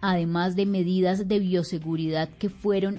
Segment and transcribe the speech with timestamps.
[0.00, 2.98] además de medidas de bioseguridad que fueron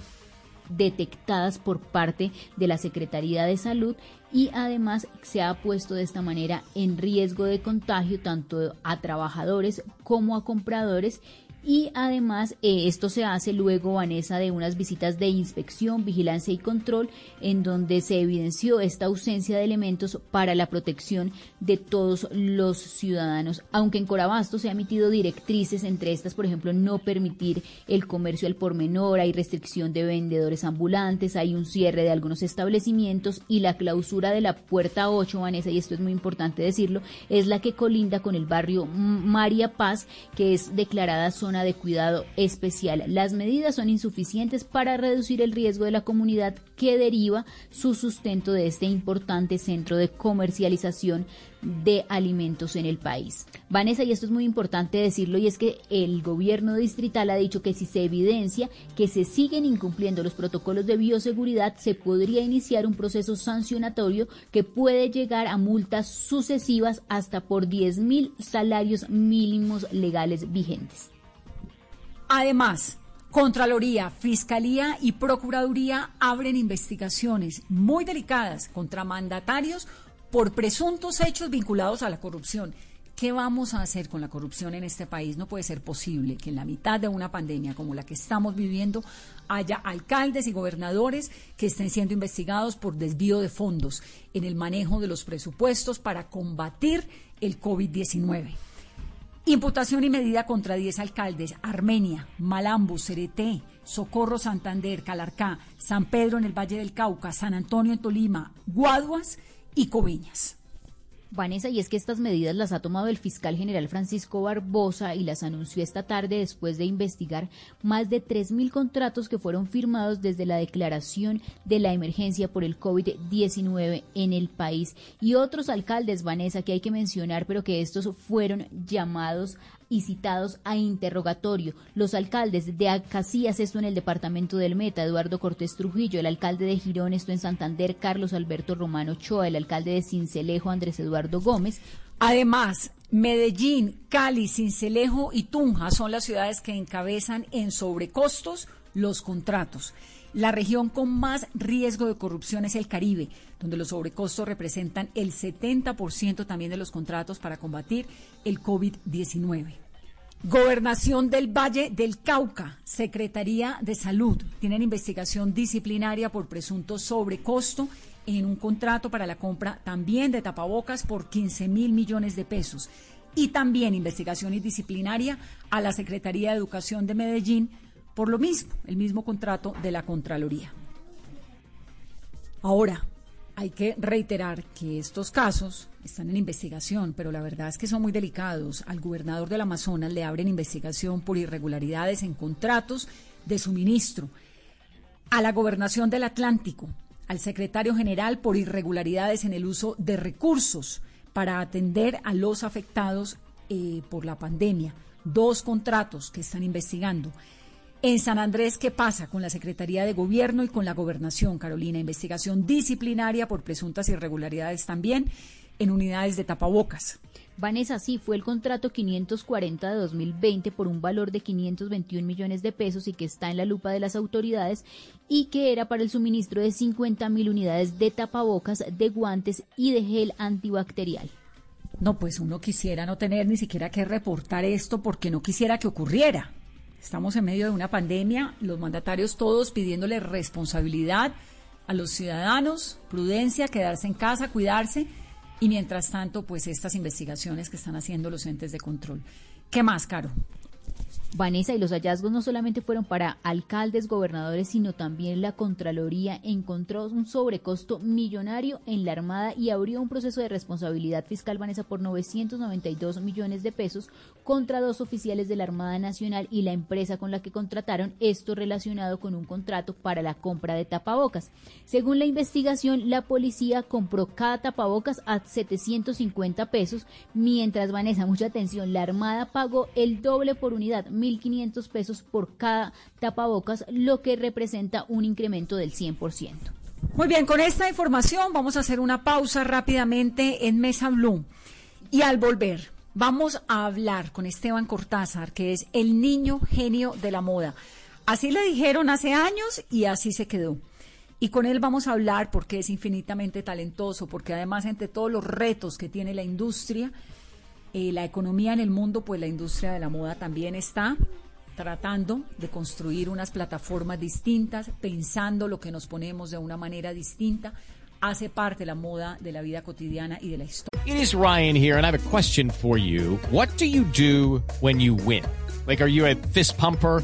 [0.70, 3.96] detectadas por parte de la Secretaría de Salud
[4.32, 9.84] y además se ha puesto de esta manera en riesgo de contagio tanto a trabajadores
[10.04, 11.22] como a compradores
[11.70, 16.58] y además eh, esto se hace luego, Vanessa, de unas visitas de inspección, vigilancia y
[16.58, 22.80] control en donde se evidenció esta ausencia de elementos para la protección de todos los
[22.80, 23.62] ciudadanos.
[23.72, 28.48] Aunque en Corabasto se han emitido directrices, entre estas, por ejemplo, no permitir el comercio
[28.48, 33.60] al por menor, hay restricción de vendedores ambulantes, hay un cierre de algunos establecimientos y
[33.60, 37.62] la clausura de la puerta 8, Vanessa, y esto es muy importante decirlo, es la
[37.62, 43.04] que colinda con el barrio María Paz, que es declarada zona de cuidado especial.
[43.08, 48.52] Las medidas son insuficientes para reducir el riesgo de la comunidad que deriva su sustento
[48.52, 51.26] de este importante centro de comercialización
[51.62, 53.46] de alimentos en el país.
[53.70, 57.62] Vanessa, y esto es muy importante decirlo, y es que el gobierno distrital ha dicho
[57.62, 62.86] que si se evidencia que se siguen incumpliendo los protocolos de bioseguridad, se podría iniciar
[62.86, 69.92] un proceso sancionatorio que puede llegar a multas sucesivas hasta por 10 mil salarios mínimos
[69.92, 71.12] legales vigentes.
[72.30, 72.98] Además,
[73.32, 79.88] Contraloría, Fiscalía y Procuraduría abren investigaciones muy delicadas contra mandatarios
[80.32, 82.74] por presuntos hechos vinculados a la corrupción.
[83.16, 85.38] ¿Qué vamos a hacer con la corrupción en este país?
[85.38, 88.56] No puede ser posible que en la mitad de una pandemia como la que estamos
[88.56, 89.04] viviendo
[89.48, 94.04] haya alcaldes y gobernadores que estén siendo investigados por desvío de fondos
[94.34, 97.08] en el manejo de los presupuestos para combatir
[97.42, 98.69] el COVID-19.
[99.50, 106.44] Imputación y medida contra 10 alcaldes, Armenia, Malambo, Cereté, Socorro, Santander, Calarcá, San Pedro en
[106.44, 109.40] el Valle del Cauca, San Antonio en Tolima, Guaduas
[109.74, 110.59] y Coveñas.
[111.32, 115.24] Vanessa, y es que estas medidas las ha tomado el fiscal general Francisco Barbosa y
[115.24, 117.50] las anunció esta tarde después de investigar
[117.84, 122.80] más de 3.000 contratos que fueron firmados desde la declaración de la emergencia por el
[122.80, 124.96] COVID-19 en el país.
[125.22, 129.58] Y otros alcaldes, Vanessa, que hay que mencionar, pero que estos fueron llamados
[129.90, 131.74] y citados a interrogatorio.
[131.96, 136.66] Los alcaldes de Acacías, esto en el departamento del Meta, Eduardo Cortés Trujillo, el alcalde
[136.66, 141.42] de Girón, esto en Santander, Carlos Alberto Romano Choa, el alcalde de Cincelejo, Andrés Eduardo
[141.42, 141.82] Gómez.
[142.20, 149.94] Además, Medellín, Cali, Cincelejo y Tunja son las ciudades que encabezan en sobrecostos los contratos.
[150.34, 153.30] La región con más riesgo de corrupción es el Caribe,
[153.60, 158.06] donde los sobrecostos representan el 70% también de los contratos para combatir
[158.46, 159.74] el COVID-19.
[160.44, 167.90] Gobernación del Valle del Cauca, Secretaría de Salud, tienen investigación disciplinaria por presunto sobrecosto
[168.26, 172.90] en un contrato para la compra también de tapabocas por 15 mil millones de pesos.
[173.36, 175.38] Y también investigación disciplinaria
[175.70, 177.70] a la Secretaría de Educación de Medellín
[178.14, 180.74] por lo mismo, el mismo contrato de la Contraloría.
[182.62, 183.06] Ahora,
[183.56, 188.02] hay que reiterar que estos casos están en investigación, pero la verdad es que son
[188.02, 188.84] muy delicados.
[188.88, 193.08] Al gobernador del Amazonas le abren investigación por irregularidades en contratos
[193.46, 194.30] de suministro.
[195.30, 196.88] A la gobernación del Atlántico,
[197.28, 201.02] al secretario general por irregularidades en el uso de recursos
[201.34, 203.38] para atender a los afectados
[203.70, 204.94] eh, por la pandemia.
[205.24, 207.32] Dos contratos que están investigando.
[208.02, 212.00] En San Andrés, ¿qué pasa con la Secretaría de Gobierno y con la Gobernación, Carolina?
[212.00, 215.26] Investigación disciplinaria por presuntas irregularidades también
[215.80, 217.20] en unidades de tapabocas.
[217.58, 222.72] Vanessa, sí, fue el contrato 540 de 2020 por un valor de 521 millones de
[222.72, 224.86] pesos y que está en la lupa de las autoridades
[225.28, 229.92] y que era para el suministro de 50 mil unidades de tapabocas, de guantes y
[229.92, 231.30] de gel antibacterial.
[232.00, 235.90] No, pues uno quisiera no tener ni siquiera que reportar esto porque no quisiera que
[235.90, 236.54] ocurriera.
[237.02, 241.34] Estamos en medio de una pandemia, los mandatarios todos pidiéndole responsabilidad
[241.88, 245.08] a los ciudadanos, prudencia, quedarse en casa, cuidarse
[245.60, 249.22] y mientras tanto, pues estas investigaciones que están haciendo los entes de control.
[249.70, 250.30] ¿Qué más, Caro?
[251.36, 257.06] Vanessa, y los hallazgos no solamente fueron para alcaldes, gobernadores, sino también la Contraloría encontró
[257.06, 262.00] un sobrecosto millonario en la Armada y abrió un proceso de responsabilidad fiscal, Vanessa, por
[262.00, 264.10] 992 millones de pesos
[264.44, 268.56] contra dos oficiales de la Armada Nacional y la empresa con la que contrataron esto
[268.56, 271.52] relacionado con un contrato para la compra de tapabocas.
[271.86, 277.06] Según la investigación, la policía compró cada tapabocas a 750 pesos,
[277.36, 282.94] mientras, Vanessa, mucha atención, la Armada pagó el doble por unidad 1.500 pesos por cada
[283.20, 286.54] tapabocas, lo que representa un incremento del 100%.
[287.16, 291.44] Muy bien, con esta información vamos a hacer una pausa rápidamente en Mesa Blue.
[292.12, 297.32] Y al volver, vamos a hablar con Esteban Cortázar, que es el niño genio de
[297.32, 297.74] la moda.
[298.26, 300.78] Así le dijeron hace años y así se quedó.
[301.40, 305.44] Y con él vamos a hablar porque es infinitamente talentoso, porque además entre todos los
[305.44, 307.12] retos que tiene la industria,
[307.94, 311.18] eh, la economía en el mundo, pues la industria de la moda también está
[311.76, 317.74] tratando de construir unas plataformas distintas, pensando lo que nos ponemos de una manera distinta,
[318.22, 321.02] hace parte la moda de la vida cotidiana y de la historia.
[321.06, 323.40] It is Ryan here and I have a question for you.
[323.50, 325.44] What do you do when you win?
[325.88, 327.24] Like are you a fist pumper?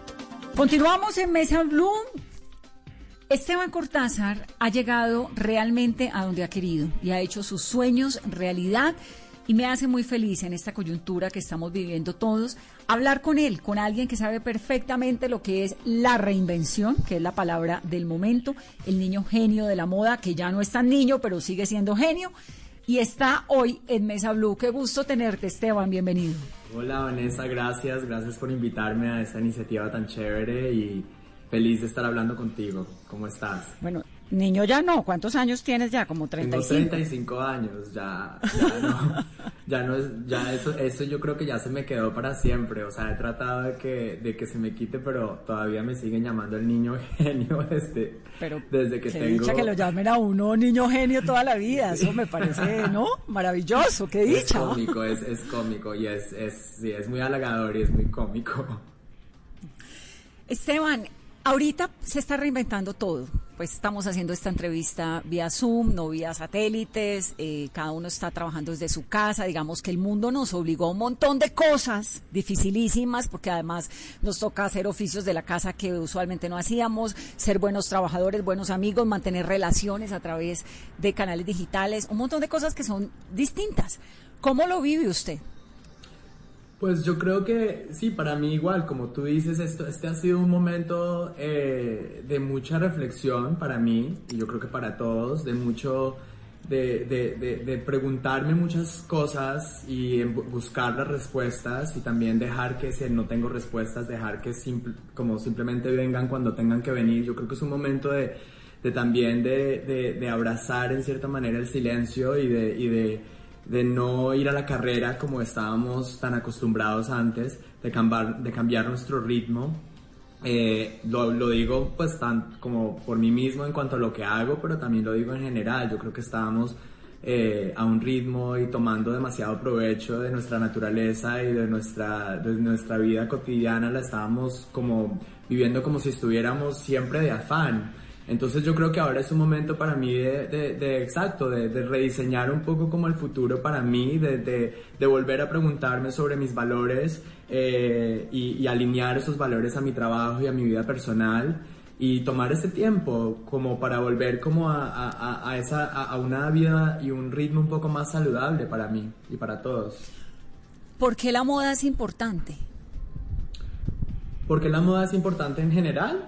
[0.55, 1.89] Continuamos en Mesa Blue.
[3.29, 8.93] Esteban Cortázar ha llegado realmente a donde ha querido y ha hecho sus sueños realidad
[9.47, 13.61] y me hace muy feliz en esta coyuntura que estamos viviendo todos hablar con él,
[13.61, 18.05] con alguien que sabe perfectamente lo que es la reinvención, que es la palabra del
[18.05, 18.53] momento,
[18.85, 21.95] el niño genio de la moda, que ya no es tan niño, pero sigue siendo
[21.95, 22.31] genio
[22.85, 24.57] y está hoy en Mesa Blue.
[24.57, 26.35] Qué gusto tenerte, Esteban, bienvenido.
[26.73, 31.05] Hola Vanessa, gracias, gracias por invitarme a esta iniciativa tan chévere y
[31.49, 32.87] feliz de estar hablando contigo.
[33.09, 33.75] ¿Cómo estás?
[33.81, 34.01] Bueno,
[34.31, 36.05] niño ya no, ¿cuántos años tienes ya?
[36.05, 36.67] Como 35.
[36.67, 39.25] Tengo 35 años, ya, ya no.
[39.67, 42.83] ya no es, ya eso, eso yo creo que ya se me quedó para siempre.
[42.83, 46.23] O sea, he tratado de que, de que se me quite, pero todavía me siguen
[46.23, 49.39] llamando el niño genio desde, Pero desde que qué tengo.
[49.41, 51.93] dicha que lo llamen a uno niño genio toda la vida.
[51.93, 53.05] Eso me parece, ¿no?
[53.27, 54.59] Maravilloso, qué Es dicha.
[54.59, 58.65] cómico, es, es cómico y es, es, sí, es muy halagador y es muy cómico.
[60.47, 61.07] Esteban,
[61.43, 63.27] ahorita se está reinventando todo.
[63.57, 68.71] Pues estamos haciendo esta entrevista vía Zoom, no vía satélites, eh, cada uno está trabajando
[68.71, 73.27] desde su casa, digamos que el mundo nos obligó a un montón de cosas dificilísimas,
[73.27, 73.91] porque además
[74.23, 78.71] nos toca hacer oficios de la casa que usualmente no hacíamos, ser buenos trabajadores, buenos
[78.71, 80.65] amigos, mantener relaciones a través
[80.97, 83.99] de canales digitales, un montón de cosas que son distintas.
[84.39, 85.39] ¿Cómo lo vive usted?
[86.81, 90.39] Pues yo creo que sí, para mí igual, como tú dices, esto, este ha sido
[90.39, 95.53] un momento eh, de mucha reflexión para mí, y yo creo que para todos, de
[95.53, 96.17] mucho,
[96.67, 102.91] de, de, de, de preguntarme muchas cosas y buscar las respuestas y también dejar que
[102.91, 107.23] si no tengo respuestas, dejar que simple- como simplemente vengan cuando tengan que venir.
[107.25, 108.31] Yo creo que es un momento de,
[108.81, 112.87] de también de, de, de abrazar en cierta manera el silencio y de, y
[113.65, 118.87] de no ir a la carrera como estábamos tan acostumbrados antes, de cambiar, de cambiar
[118.87, 119.75] nuestro ritmo.
[120.43, 124.23] Eh, lo, lo digo pues tan como por mí mismo en cuanto a lo que
[124.23, 125.89] hago, pero también lo digo en general.
[125.89, 126.75] Yo creo que estábamos
[127.23, 132.53] eh, a un ritmo y tomando demasiado provecho de nuestra naturaleza y de nuestra, de
[132.53, 137.93] nuestra vida cotidiana, la estábamos como viviendo como si estuviéramos siempre de afán.
[138.27, 141.69] Entonces yo creo que ahora es un momento para mí de, de- de- exacto, de,
[141.69, 144.73] de rediseñar un poco como el futuro para mí, de,
[145.07, 150.41] volver a preguntarme sobre mis valores eh, y, y alinear esos valores a mi trabajo
[150.41, 151.61] y a mi vida personal
[151.99, 156.99] y tomar este tiempo como para volver como a, a- a- esa, a, una vida
[157.03, 159.99] y un ritmo un poco más saludable para mí y para todos.
[160.97, 162.55] ¿Por qué la moda es importante?
[164.47, 166.25] Porque la moda es importante en general.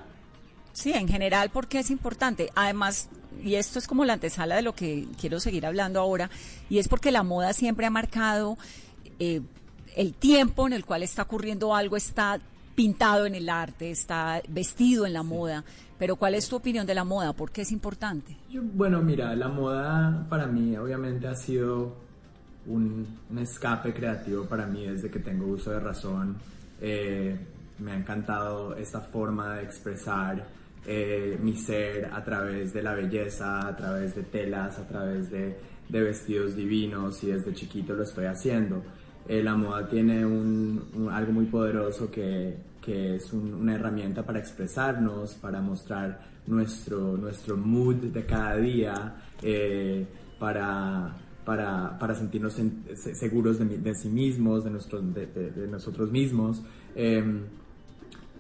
[0.74, 2.50] Sí, en general, porque es importante.
[2.56, 3.10] Además,
[3.44, 6.30] y esto es como la antesala de lo que quiero seguir hablando ahora,
[6.70, 8.58] y es porque la moda siempre ha marcado
[9.20, 9.42] eh,
[9.96, 12.40] el tiempo en el cual está ocurriendo algo, está
[12.76, 15.64] pintado en el arte, está vestido en la moda.
[16.00, 17.34] Pero ¿cuál es tu opinión de la moda?
[17.34, 18.36] ¿Por qué es importante?
[18.50, 21.96] Yo- bueno, mira, la moda para mí obviamente ha sido
[22.66, 26.36] un, un escape creativo para mí desde que tengo uso de razón.
[26.82, 27.38] Eh,
[27.78, 30.48] me ha encantado esta forma de expresar
[30.86, 35.56] eh, mi ser a través de la belleza, a través de telas, a través de,
[35.90, 38.84] de vestidos divinos y desde chiquito lo estoy haciendo.
[39.28, 44.24] Eh, la moda tiene un, un- algo muy poderoso que, que es un- una herramienta
[44.26, 50.06] para expresarnos, para mostrar nuestro, nuestro mood de cada día, eh,
[50.38, 55.68] para, para, para sentirnos en- se- seguros de, de sí mismos, de, nuestro, de, de-
[55.68, 56.62] nosotros mismos.
[56.96, 57.44] Em,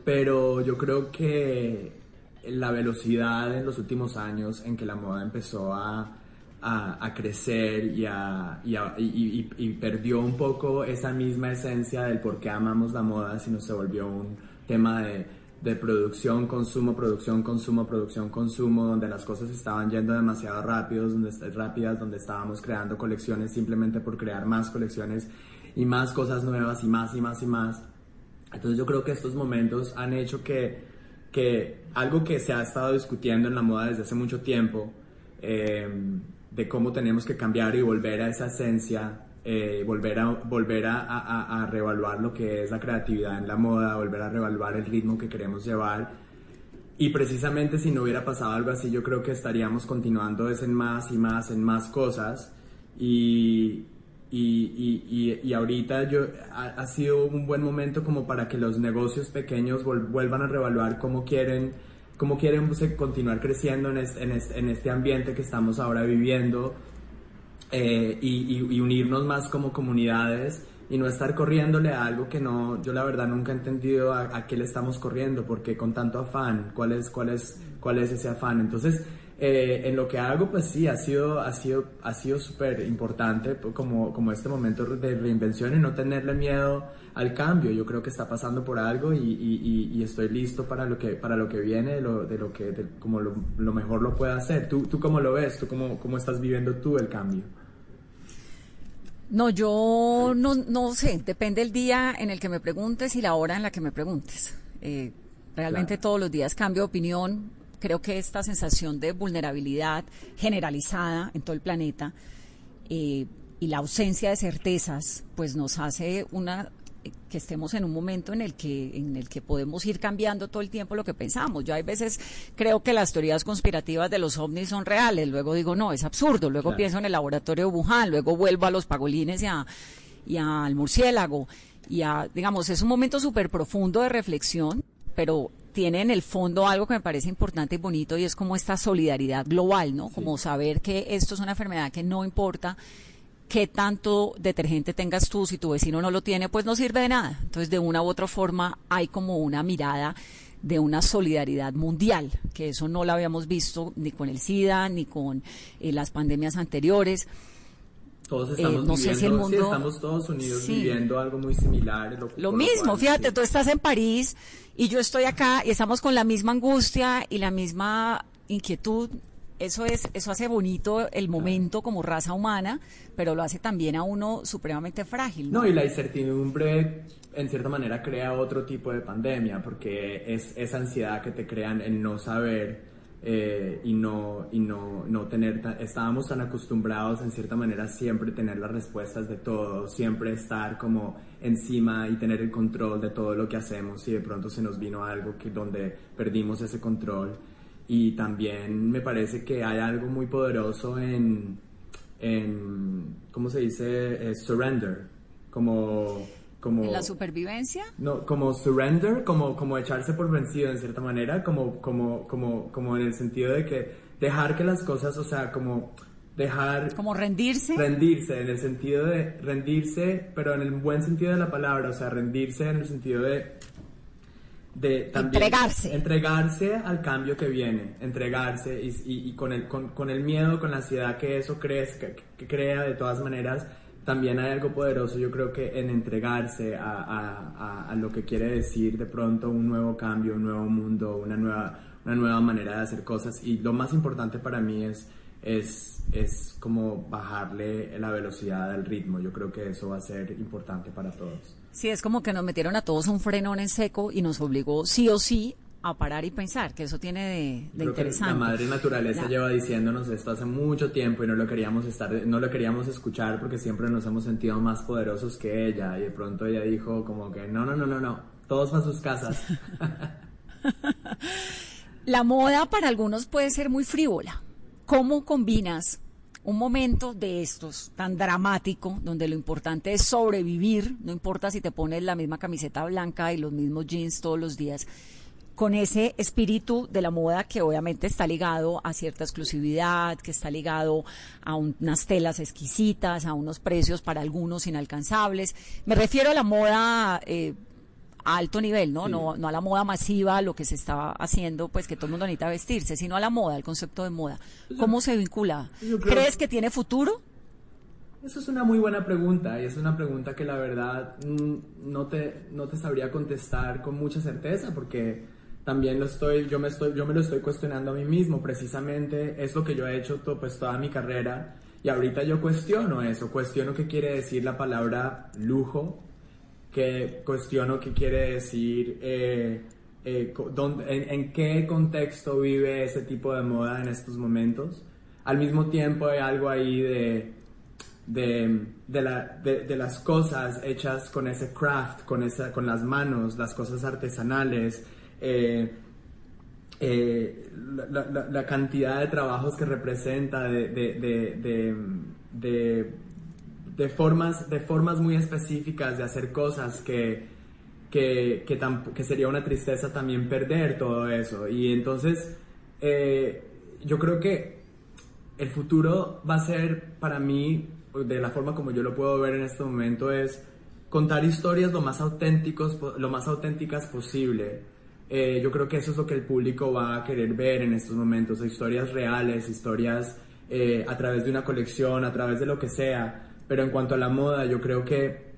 [0.03, 2.02] pero yo creo que
[2.47, 6.17] la velocidad en los últimos años en que la moda empezó a,
[6.61, 8.61] a, crecer y, a,
[8.97, 13.73] y, perdió un poco esa misma esencia del por qué amamos la moda, sino se
[13.73, 15.25] volvió un tema de,
[15.61, 21.31] de producción, consumo, producción, consumo, producción, consumo, donde las cosas estaban yendo demasiado rápidos, donde,
[21.51, 25.27] rápidas, donde estábamos creando colecciones simplemente por crear más colecciones
[25.75, 27.81] y más cosas nuevas y más y más y más.
[28.53, 30.92] Entonces yo creo que estos momentos han hecho que,
[31.33, 34.93] que algo que se ha estado discutiendo en la moda desde hace mucho tiempo,
[35.41, 35.89] eh,
[36.51, 41.01] de cómo tenemos que cambiar y volver a esa esencia, eh, volver, a, volver a,
[41.01, 44.85] a- a- reevaluar lo que es la creatividad en la moda, volver a reevaluar el
[44.85, 46.11] ritmo que queremos llevar.
[46.97, 50.73] Y precisamente si no hubiera pasado algo así, yo creo que estaríamos continuando es en
[50.73, 52.53] más y más, en más cosas.
[52.99, 53.85] Y,
[54.35, 56.21] y, y, y, ahorita yo,
[56.51, 61.23] ha, sido un buen momento como para que los negocios pequeños vuelvan a reevaluar cómo
[61.23, 61.73] quieren,
[62.17, 66.01] cómo quieren pues, continuar creciendo en este, en, este, en este ambiente que estamos ahora
[66.01, 66.73] viviendo
[67.71, 72.91] eh, y, unirnos más como comunidades y no estar corriéndole a algo que no, yo
[72.91, 76.71] la verdad nunca he entendido a, a qué le estamos corriendo, porque con tanto afán,
[76.73, 78.61] cuál es, cuál es, cuál es ese afán.
[78.61, 79.05] Entonces,
[79.45, 83.55] eh, en lo que hago, pues sí, ha sido, ha sido, ha sido súper importante
[83.55, 86.85] pues, como, como este momento de reinvención y no tenerle miedo
[87.15, 87.69] al cambio.
[87.71, 90.97] Yo creo que está pasando por algo y, y- y- y estoy listo para lo
[90.97, 94.01] que, para lo que viene, de lo, de lo que, de como lo, lo mejor
[94.01, 94.69] lo pueda hacer.
[94.69, 95.57] ¿Tú, tú cómo lo ves?
[95.59, 97.43] ¿Tú cómo, cómo estás viviendo tú el cambio?
[99.29, 103.33] No, yo no, no sé, depende el día en el que me preguntes y la
[103.33, 104.55] hora en la que me preguntes.
[104.81, 105.11] Eh,
[105.55, 106.01] realmente Claro.
[106.01, 107.62] todos los días cambio de opinión.
[107.83, 110.05] Creo que esta sensación de vulnerabilidad
[110.37, 112.13] generalizada en todo el planeta
[112.89, 113.25] eh,
[113.59, 116.71] y la ausencia de certezas, pues nos hace una
[117.29, 120.63] que estemos en un momento en el que en el que podemos ir cambiando todo
[120.63, 121.65] el tiempo lo que pensamos.
[121.65, 122.21] Yo hay veces
[122.55, 126.49] creo que las teorías conspirativas de los ovnis son reales, luego digo no, es absurdo,
[126.49, 129.65] luego pienso en el laboratorio de Wuhan, luego vuelvo a los pagolines y, a,
[130.25, 131.49] y al murciélago
[131.89, 134.81] y a, digamos, es un momento súper profundo de reflexión,
[135.15, 138.55] pero tiene en el fondo algo que me parece importante y bonito y es como
[138.55, 140.09] esta solidaridad global, ¿no?
[140.09, 142.77] Como saber que esto es una enfermedad que no importa
[143.49, 147.09] qué tanto detergente tengas tú, si tu vecino no lo tiene, pues no sirve de
[147.09, 147.37] nada.
[147.41, 150.15] Entonces, de una u otra forma, hay como una mirada
[150.61, 155.05] de una solidaridad mundial, que eso no lo habíamos visto ni con el SIDA, ni
[155.05, 155.43] con
[155.79, 157.27] eh, las pandemias anteriores.
[158.27, 160.73] Todos Eh, estamos sé viviendo, si el mundo- sí, estamos todos unidos Sí.
[160.75, 162.17] viviendo algo muy similar.
[162.37, 163.33] Lo, mismo, cual, fíjate, sí.
[163.33, 164.35] tú estás en París
[164.77, 169.09] y yo estoy acá y estamos con la misma angustia y la misma inquietud.
[169.59, 172.79] Eso es, eso hace bonito el momento como raza humana,
[173.15, 175.51] pero lo hace también a uno supremamente frágil.
[175.51, 175.61] ¿no?
[175.61, 177.03] No, y la incertidumbre
[177.35, 181.81] en cierta manera crea otro tipo de pandemia, porque es esa ansiedad que te crean
[181.81, 182.92] el no saber
[183.25, 188.31] eh, y no, y no, no tener, ta- estábamos tan acostumbrados en cierta manera siempre
[188.31, 193.33] tener las respuestas de todo, siempre estar como encima y tener el control de todo
[193.33, 197.37] lo que hacemos y de pronto se nos vino algo que donde perdimos ese control.
[197.87, 201.57] Y también me parece que hay algo muy poderoso en,
[202.19, 204.29] en ¿cómo se dice?
[204.31, 205.07] Eh, surrender,
[205.49, 206.25] como,
[206.63, 211.43] como, En la supervivencia, no, como surrender, como, como echarse por vencido en cierta manera,
[211.43, 213.91] como, como, como, como en el sentido de que
[214.21, 215.93] dejar que las cosas, o sea, como
[216.37, 217.75] dejar como rendirse.
[217.75, 221.93] rendirse, en el sentido de rendirse, pero en el buen sentido de la palabra, o
[221.93, 223.51] sea, rendirse en el sentido de
[224.75, 225.93] de también Entregarse.
[225.93, 230.59] entregarse al cambio que viene, entregarse y, y- y con, el, con, con el miedo,
[230.59, 233.67] con la ansiedad que eso crezca, que, que crea de todas maneras,
[234.05, 238.49] también hay algo poderoso, yo creo que en entregarse a, a- a- lo que quiere
[238.49, 242.81] decir de pronto un nuevo cambio, un nuevo mundo, una nueva, una nueva manera de
[242.83, 245.07] hacer cosas y lo más importante para mí es,
[245.41, 250.31] es, es como bajarle la velocidad al ritmo, yo creo que eso va a ser
[250.31, 251.55] importante para todos.
[251.71, 254.85] Sí, es como que nos metieron a todos un frenón en seco y nos obligó
[254.85, 258.33] sí o sí a parar y pensar, que eso tiene de, interesante.
[258.33, 262.11] la madre naturaleza La- lleva diciéndonos esto hace mucho tiempo y no lo queríamos estar,
[262.25, 266.11] no lo queríamos escuchar porque siempre nos hemos sentido más poderosos que ella y de
[266.11, 269.41] pronto ella dijo como que no, no, no, no, no, todos a sus casas.
[272.05, 274.41] La moda para algunos puede ser muy frívola.
[274.85, 276.01] ¿Cómo combinas
[276.43, 281.71] un momento de estos tan dramático, donde lo importante es sobrevivir, no importa si te
[281.71, 284.85] pones la misma camiseta blanca y los mismos jeans todos los días,
[285.55, 290.49] con ese espíritu de la moda que obviamente está ligado a cierta exclusividad, que está
[290.49, 291.05] ligado
[291.43, 295.55] a un- unas telas exquisitas, a unos precios para algunos inalcanzables.
[295.85, 297.53] Me refiero a la moda eh,
[298.25, 299.05] a alto nivel, ¿no?
[299.05, 299.11] Sí.
[299.11, 299.35] ¿no?
[299.35, 302.25] No a la moda masiva, lo que se está haciendo, pues que todo el mundo
[302.25, 304.39] necesita vestirse, sino a la moda, al concepto de moda.
[304.79, 305.69] ¿Cómo se vincula?
[306.01, 307.21] ¿Crees que tiene futuro?
[308.23, 312.07] Eso es una muy buena pregunta y es una pregunta que la verdad mm, no
[312.07, 315.25] te, no te sabría contestar con mucha certeza porque
[315.63, 319.35] también lo estoy, yo me estoy, yo me lo estoy cuestionando a mí mismo precisamente,
[319.43, 323.01] es lo que yo he hecho to- pues toda mi carrera y ahorita yo cuestiono
[323.01, 326.03] eso, cuestiono qué quiere decir la palabra lujo,
[326.71, 329.61] que cuestiono qué quiere decir, eh,
[330.05, 334.83] eh, dónde- en, en qué contexto vive ese tipo de moda en estos momentos.
[335.23, 337.31] Al mismo tiempo hay algo ahí de,
[338.07, 343.37] de, de, la- de las cosas hechas con ese craft, con, esa, con las manos,
[343.37, 344.83] las cosas artesanales,
[345.25, 345.71] eh,
[346.81, 347.49] eh,
[348.29, 350.69] la, cantidad de trabajos que representa, de,
[353.95, 357.25] formas, de formas muy específicas de hacer cosas que,
[357.89, 361.47] que, que, sería una tristeza también perder todo eso.
[361.47, 362.37] Y entonces,
[362.81, 363.47] eh,
[363.85, 364.61] yo creo que
[365.37, 369.35] el futuro va a ser para mí, de la forma como yo lo puedo ver
[369.35, 370.43] en este momento, es
[370.89, 374.72] contar historias lo más, auténticos, lo más auténticas posible.
[375.09, 377.73] Eh, yo creo que eso es lo que el público va a querer ver en
[377.73, 380.17] estos momentos, historias reales, historias
[380.49, 383.29] eh, a través de una colección, a través de lo que sea.
[383.47, 385.33] Pero en cuanto a la moda, yo creo que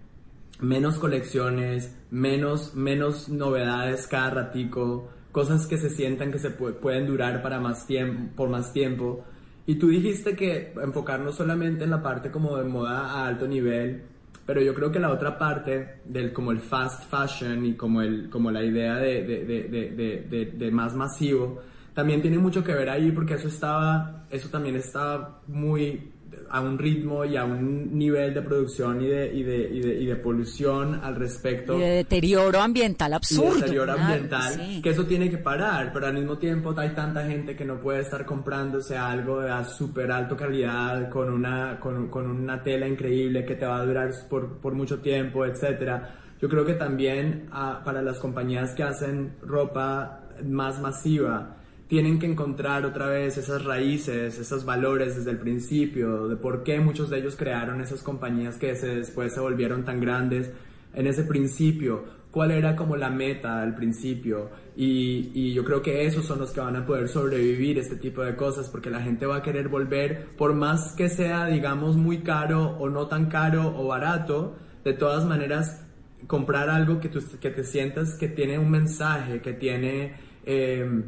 [0.62, 7.08] menos colecciones, menos, menos novedades cada ratico, cosas que se sientan que se pu- pueden
[7.08, 9.26] durar para más tiempo, por más tiempo.
[9.66, 14.04] Y tú dijiste que enfocarnos solamente en la parte como de moda a alto nivel,
[14.46, 18.30] pero yo creo que la otra parte del como el fast fashion y como el
[18.30, 21.62] como la idea de, de, de, de, más masivo
[21.94, 26.12] también tiene mucho que ver ahí porque eso estaba eso también estaba muy
[26.50, 30.02] a un ritmo y a un nivel de producción y de, y de, y de,
[30.02, 31.78] y de polución al respecto.
[31.78, 33.50] Y de deterioro ambiental absurdo.
[33.50, 34.82] Y de deterioro claro, ambiental, sí.
[34.82, 38.02] que eso tiene que parar, pero al mismo tiempo hay tanta gente que no puede
[38.02, 43.56] estar comprándose algo de súper alta calidad, con una, con, con una tela increíble que
[43.56, 46.20] te va a durar por, por mucho tiempo, etcétera.
[46.42, 51.56] Yo creo que también ah, para las compañías que hacen ropa más masiva,
[51.88, 56.80] tienen que encontrar otra vez esas raíces, esos valores desde el principio, de por qué
[56.80, 60.52] muchos de ellos crearon esas compañías que se, después se volvieron tan grandes
[60.94, 66.06] en ese principio, cuál era como la meta al principio y, y yo creo que
[66.06, 69.26] esos son los que van a poder sobrevivir este tipo de cosas porque la gente
[69.26, 73.74] va a querer volver por más que sea digamos muy caro o no tan caro
[73.78, 75.86] o barato, de todas maneras
[76.28, 80.16] comprar algo que, tú, que te sientas que tiene un mensaje, que tiene...
[80.46, 81.04] Eh,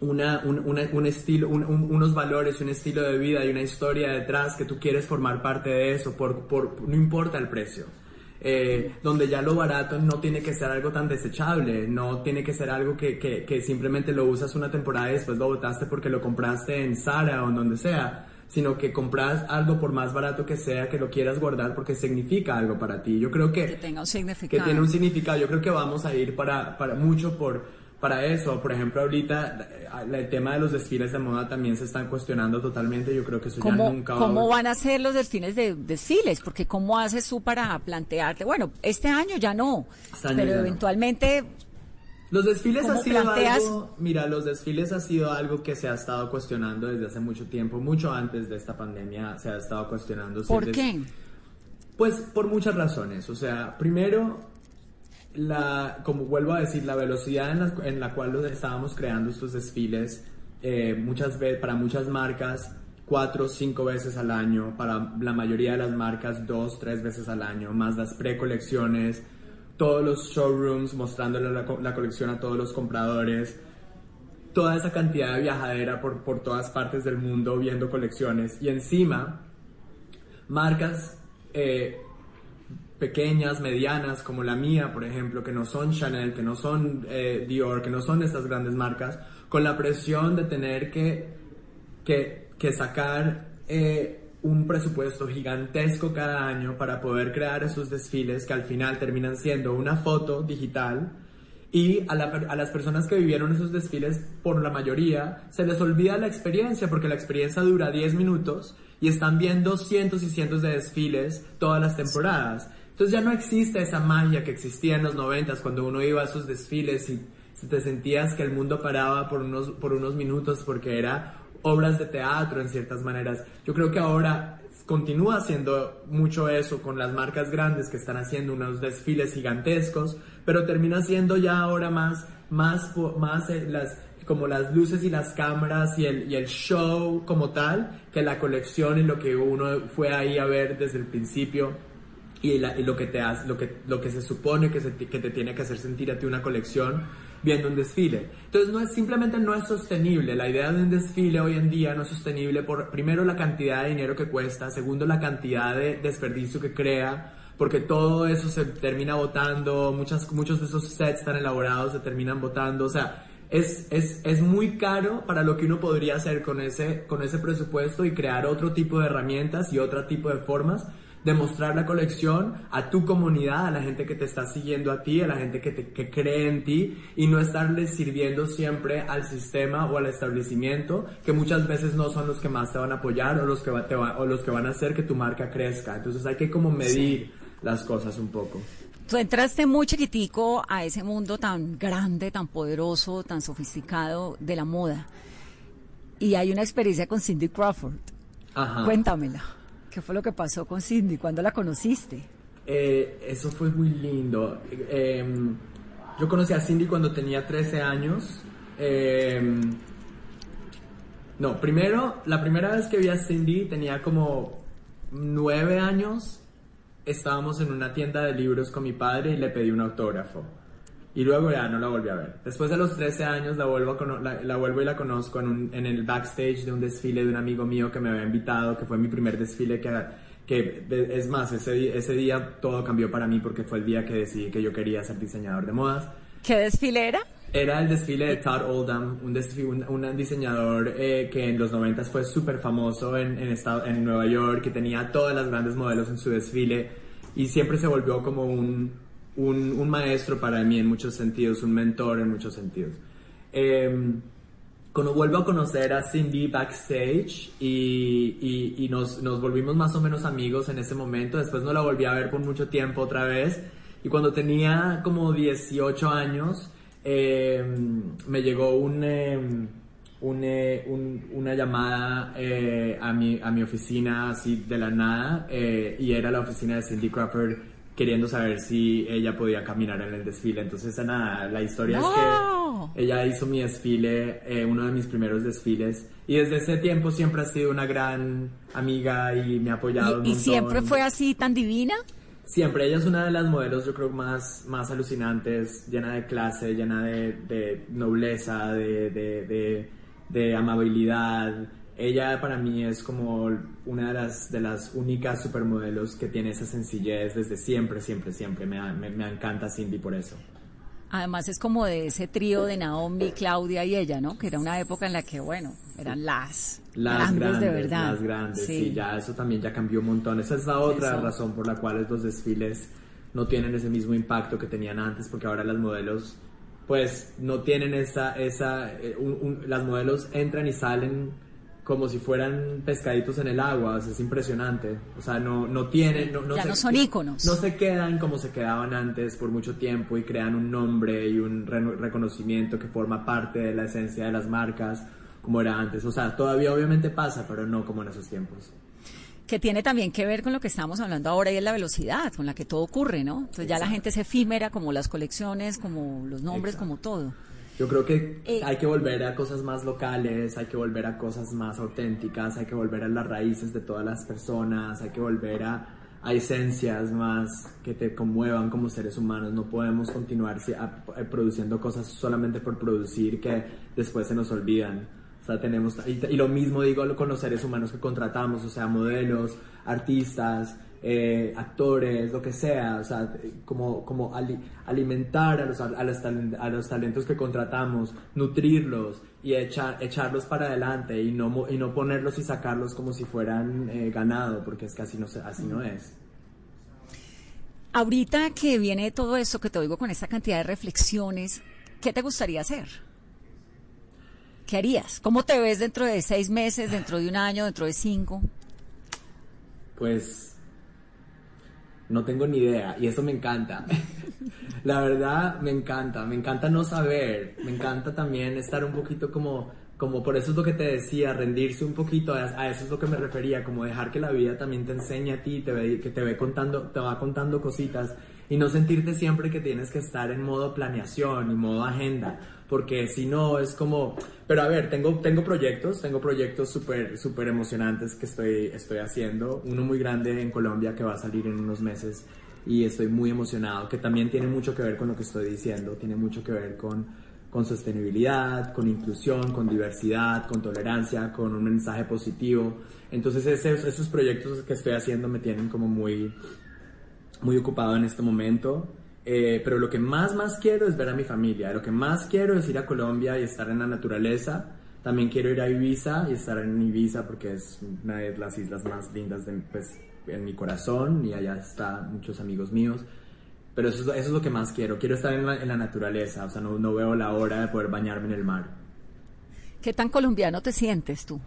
[0.00, 4.12] una, un, una, un estilo, un, unos valores, un estilo de vida y una historia
[4.12, 7.86] detrás que tú quieres formar parte de eso, por, por, no importa el precio.
[8.42, 12.54] Eh, donde ya lo barato no tiene que ser algo tan desechable, no tiene que
[12.54, 16.08] ser algo que, que, que simplemente lo usas una temporada y después lo botaste porque
[16.08, 20.46] lo compraste en Zara o en donde sea, sino que compras algo por más barato
[20.46, 23.20] que sea, que lo quieras guardar porque significa algo para ti.
[23.20, 23.66] Yo creo que...
[23.66, 24.58] Que tenga un significado.
[24.58, 25.38] Que tiene un significado.
[25.38, 27.66] Yo creo que vamos a ir para, para mucho por
[28.00, 28.60] para eso.
[28.62, 29.68] Por ejemplo, ahorita
[30.12, 33.14] el tema de los desfiles de moda también se están cuestionando totalmente.
[33.14, 36.40] Yo creo que eso ya nunca va ¿Cómo van a ser los desfiles de desfiles?
[36.40, 38.44] Porque ¿cómo haces tú para plantearte?
[38.44, 40.60] Bueno, este año ya no, Este año pero ya no.
[40.60, 41.44] eventualmente
[42.30, 43.56] Los desfiles ¿Cómo ha sido planteas?
[43.64, 47.44] algo, mira, los desfiles ha sido algo que se ha estado cuestionando desde hace mucho
[47.46, 50.42] tiempo, mucho antes de esta pandemia se ha estado cuestionando.
[50.42, 51.00] si ¿por des- qué?
[51.96, 53.28] Pues por muchas razones.
[53.28, 54.38] O sea, primero,
[55.34, 59.52] la, como vuelvo a decir, la velocidad en la, en la cual estábamos creando estos
[59.52, 60.24] desfiles,
[60.62, 65.78] eh, muchas veces, para muchas marcas, cuatro cinco veces al año, para la mayoría de
[65.78, 69.22] las marcas, dos, tres veces al año, más las precolecciones,
[69.76, 73.58] todos los showrooms mostrándole la, la colección a todos los compradores,
[74.52, 78.60] toda esa cantidad de viajadera por, por todas partes del mundo viendo colecciones.
[78.60, 79.40] Y encima
[80.48, 81.18] marcas
[81.54, 81.98] eh,
[83.00, 87.44] pequeñas, medianas, como la mía, por ejemplo, que no son Chanel, que no son eh,
[87.48, 91.34] Dior, que no son estas grandes marcas, con la presión de tener que,
[92.04, 98.52] que, que sacar eh, un presupuesto gigantesco cada año para poder crear esos desfiles que
[98.52, 101.12] al final terminan siendo una foto digital
[101.72, 105.80] y a, la a las personas que vivieron esos desfiles, por la mayoría, se les
[105.80, 110.62] olvida la experiencia porque la experiencia dura 10 minutos y están viendo cientos y cientos
[110.62, 112.70] de desfiles todas las temporadas.
[113.00, 116.26] Entonces ya no existe esa magia que existía en los 90 cuando uno iba a
[116.26, 117.18] esos desfiles y
[117.66, 122.04] te sentías que el mundo paraba por unos, por unos minutos porque era obras de
[122.04, 123.42] teatro en ciertas maneras.
[123.64, 128.52] Yo creo que ahora continúa haciendo mucho eso con las marcas grandes que están haciendo
[128.52, 134.74] unos desfiles gigantescos, pero termina siendo ya ahora más, más, más eh, las, como las
[134.76, 139.04] luces y las cámaras y el, y el show como tal, que la colección y
[139.04, 141.88] lo que uno fue ahí a ver desde el principio
[142.42, 144.94] y, la- y lo que te hace, lo que, lo que se supone que, se
[144.94, 147.02] que te tiene que hacer sentir a ti una colección
[147.42, 148.28] viendo un desfile.
[148.46, 150.34] Entonces no es simplemente no es sostenible.
[150.34, 153.82] La idea de un desfile hoy en día no es sostenible por primero la cantidad
[153.84, 158.64] de dinero que cuesta, segundo la cantidad de desperdicio que crea, porque todo eso se
[158.64, 163.86] termina botando, muchas, muchos de esos sets tan elaborados se terminan botando, o sea, es,
[163.90, 168.04] es, es muy caro para lo que uno podría hacer con ese, con ese presupuesto
[168.04, 170.86] y crear otro tipo de herramientas y otro tipo de formas
[171.24, 175.02] de mostrar la colección a tu comunidad, a la gente que te está siguiendo a
[175.02, 179.00] ti, a la gente que, te, que cree en ti y no estarles sirviendo siempre
[179.02, 182.92] al sistema o al establecimiento que muchas veces no son los que más te van
[182.92, 185.02] a apoyar o los que, va- te va- o los que van a hacer que
[185.02, 185.96] tu marca crezca.
[185.96, 188.62] Entonces hay que como medir las cosas un poco.
[189.06, 194.64] Tú entraste muy chiquitico a ese mundo tan grande, tan poderoso, tan sofisticado de la
[194.64, 195.06] moda.
[196.18, 197.94] Y hay una experiencia con Cindy Crawford.
[198.54, 198.84] Ajá.
[198.84, 199.42] Cuéntamela.
[199.90, 201.16] ¿Qué fue lo que pasó con Cindy?
[201.16, 202.22] ¿Cuándo la conociste?
[202.64, 204.62] Eh, eso fue muy lindo.
[204.70, 205.24] Eh,
[206.20, 208.40] yo conocí a Cindy cuando tenía 13 años.
[208.78, 209.60] Eh,
[211.40, 214.62] no, primero, la primera vez que vi a Cindy tenía como
[215.10, 216.40] 9 años.
[217.04, 220.44] Estábamos en una tienda de libros con mi padre y le pedí un autógrafo.
[221.14, 222.34] Y luego ya no la volví a ver.
[222.44, 225.48] Después de los 13 años la vuelvo, a la, la vuelvo y la conozco en,
[225.48, 228.76] un- en el backstage de un desfile de un amigo mío que me había invitado,
[228.76, 229.92] que fue mi primer desfile, que,
[230.46, 234.14] que es más, ese, ese día todo cambió para mí porque fue el día que
[234.14, 236.08] decidí que yo quería ser diseñador de modas.
[236.44, 237.20] ¿Qué desfile era?
[237.52, 242.04] Era el desfile de Todd Oldham, un, un, un diseñador eh, que en los 90
[242.04, 246.08] fue súper famoso en, en, estado, en Nueva York, que tenía todas las grandes modelos
[246.08, 246.88] en su desfile
[247.34, 248.92] y siempre se volvió como un,
[249.48, 252.94] un, un maestro para mí en muchos sentidos, un mentor en muchos sentidos.
[253.52, 254.12] Eh,
[254.92, 260.00] cuando vuelvo a conocer a Cindy backstage y, y, y nos, nos, volvimos más o
[260.00, 263.24] menos amigos en ese momento, después no la volví a ver por mucho tiempo otra
[263.24, 263.60] vez
[264.02, 266.70] y cuando tenía como 18 años
[267.04, 267.64] eh,
[268.26, 269.68] me llegó un, eh,
[270.20, 275.46] un, eh, un, una llamada eh, a, mi, a mi oficina así de la nada
[275.48, 277.58] eh, y era la oficina de Cindy Crawford
[278.00, 280.62] queriendo saber si ella podía caminar en el desfile.
[280.62, 282.08] Entonces, nada, la historia ¡No!
[282.94, 286.78] es que ella hizo mi desfile, eh, uno de mis primeros desfiles, y desde ese
[286.78, 290.20] tiempo siempre ha sido una gran amiga y me ha apoyado.
[290.20, 290.42] un ¿Y, y montón.
[290.42, 291.92] siempre fue así tan divina?
[292.46, 296.72] Siempre, ella es una de las modelos, yo creo, más, más alucinantes, llena de clase,
[296.72, 299.90] llena de, de nobleza, de, de,
[300.30, 301.68] de amabilidad.
[302.00, 303.50] Ella para mí es como
[303.84, 308.64] una de las, de las únicas supermodelos que tiene esa sencillez desde siempre, siempre, siempre.
[308.66, 310.34] Me, me, me encanta Cindy por eso.
[311.10, 314.38] Además es como de ese trío de Naomi, Claudia y ella, ¿no?
[314.38, 318.12] Que era una época en la que, bueno, eran las, Las grandes, grandes, de verdad.
[318.12, 318.92] Las grandes, sí.
[318.94, 320.40] ya eso también ya cambió un montón.
[320.40, 321.20] Esa es la otra Eso.
[321.20, 322.88] razón por la cual los desfiles
[323.34, 326.36] no tienen ese mismo impacto que tenían antes, porque ahora las modelos,
[326.86, 331.32] pues, no tienen esa, esa, eh, un- un- las modelos entran y salen
[331.84, 334.96] como si fueran pescaditos en el agua, o sea, es impresionante.
[335.18, 337.44] O sea, no, no tienen, no, no Ya se- no son íconos.
[337.44, 341.38] No se quedan como se quedaban antes por mucho tiempo y crean un nombre y
[341.40, 345.02] un re- reconocimiento que forma parte de la esencia de las marcas
[345.42, 346.04] como era antes.
[346.04, 348.70] O sea, todavía obviamente pasa, pero no como en esos tiempos.
[349.46, 352.32] Que tiene también que ver con lo que estamos hablando ahora y es la velocidad
[352.34, 353.38] con la que todo ocurre, ¿no?
[353.40, 356.88] Entonces ya la gente es efímera, como las colecciones, como los nombres, Exacto.
[356.88, 357.34] como todo.
[357.80, 358.60] Yo creo que Eh.
[358.62, 362.66] hay que volver a cosas más locales, hay que volver a cosas más auténticas, hay
[362.66, 365.86] que volver a las raíces de todas las personas, hay que volver a,
[366.22, 367.48] a esencias más
[367.82, 369.54] que te conmuevan como seres humanos.
[369.54, 373.64] No podemos continuar si- a- a- produciendo cosas solamente por producir que
[373.96, 375.08] después se nos olvidan.
[375.58, 380.76] Tenemos, y, lo mismo digo con los seres humanos que contratamos, o sea, modelos, artistas,
[381.02, 383.32] eh, actores, lo que sea, o sea,
[383.64, 390.44] como, como ali- alimentar a los, a, los, talentos que contratamos, nutrirlos y echar, echarlos
[390.44, 394.86] para adelante y no, y no ponerlos y sacarlos como si fueran eh, ganado, porque
[394.86, 396.12] es que así no, así no es.
[397.92, 401.62] Ahorita que viene todo esto que te oigo con esta cantidad de reflexiones,
[402.02, 403.09] ¿qué te gustaría hacer?
[404.70, 405.18] ¿Qué harías?
[405.18, 408.40] ¿Cómo te ves dentro de seis meses, dentro de un año, dentro de cinco?
[409.96, 410.54] Pues
[412.08, 413.84] no tengo ni idea y eso me encanta.
[414.84, 419.72] La verdad me encanta, me encanta no saber, me encanta también estar un poquito como,
[419.96, 422.90] como por eso es lo que te decía, rendirse un poquito, a, a eso es
[422.90, 425.72] lo que me refería, como dejar que la vida también te enseñe a ti, te
[425.72, 428.14] ve, que te ve contando, te va contando cositas
[428.48, 432.38] y no sentirte siempre que tienes que estar en modo planeación y modo agenda,
[432.70, 434.14] porque si no es como,
[434.46, 439.60] pero a ver, tengo, tengo proyectos, tengo proyectos súper, súper emocionantes que estoy, estoy haciendo,
[439.64, 442.24] uno muy grande en Colombia que va a salir en unos meses
[442.64, 445.96] y estoy muy emocionado, que también tiene mucho que ver con lo que estoy diciendo,
[445.96, 447.08] tiene mucho que ver con,
[447.50, 452.78] con sostenibilidad, con inclusión, con diversidad, con tolerancia, con un mensaje positivo.
[453.10, 456.32] Entonces esos, esos proyectos que estoy haciendo me tienen como muy,
[457.42, 458.94] muy ocupado en este momento.
[459.24, 461.72] Eh, pero lo que más, más quiero es ver a mi familia.
[461.72, 464.76] Lo que más quiero es ir a Colombia y estar en la naturaleza.
[465.02, 468.84] También quiero ir a Ibiza y estar en Ibiza porque es una de las islas
[468.84, 473.04] más lindas de, pues, en mi corazón y allá están muchos amigos míos.
[473.74, 474.98] Pero eso, es- eso es lo que más quiero.
[474.98, 476.44] Quiero estar en la, en la naturaleza.
[476.44, 478.70] O sea, no, no veo la hora de poder bañarme en el mar.
[479.82, 481.40] ¿Qué tan colombiano te sientes tú?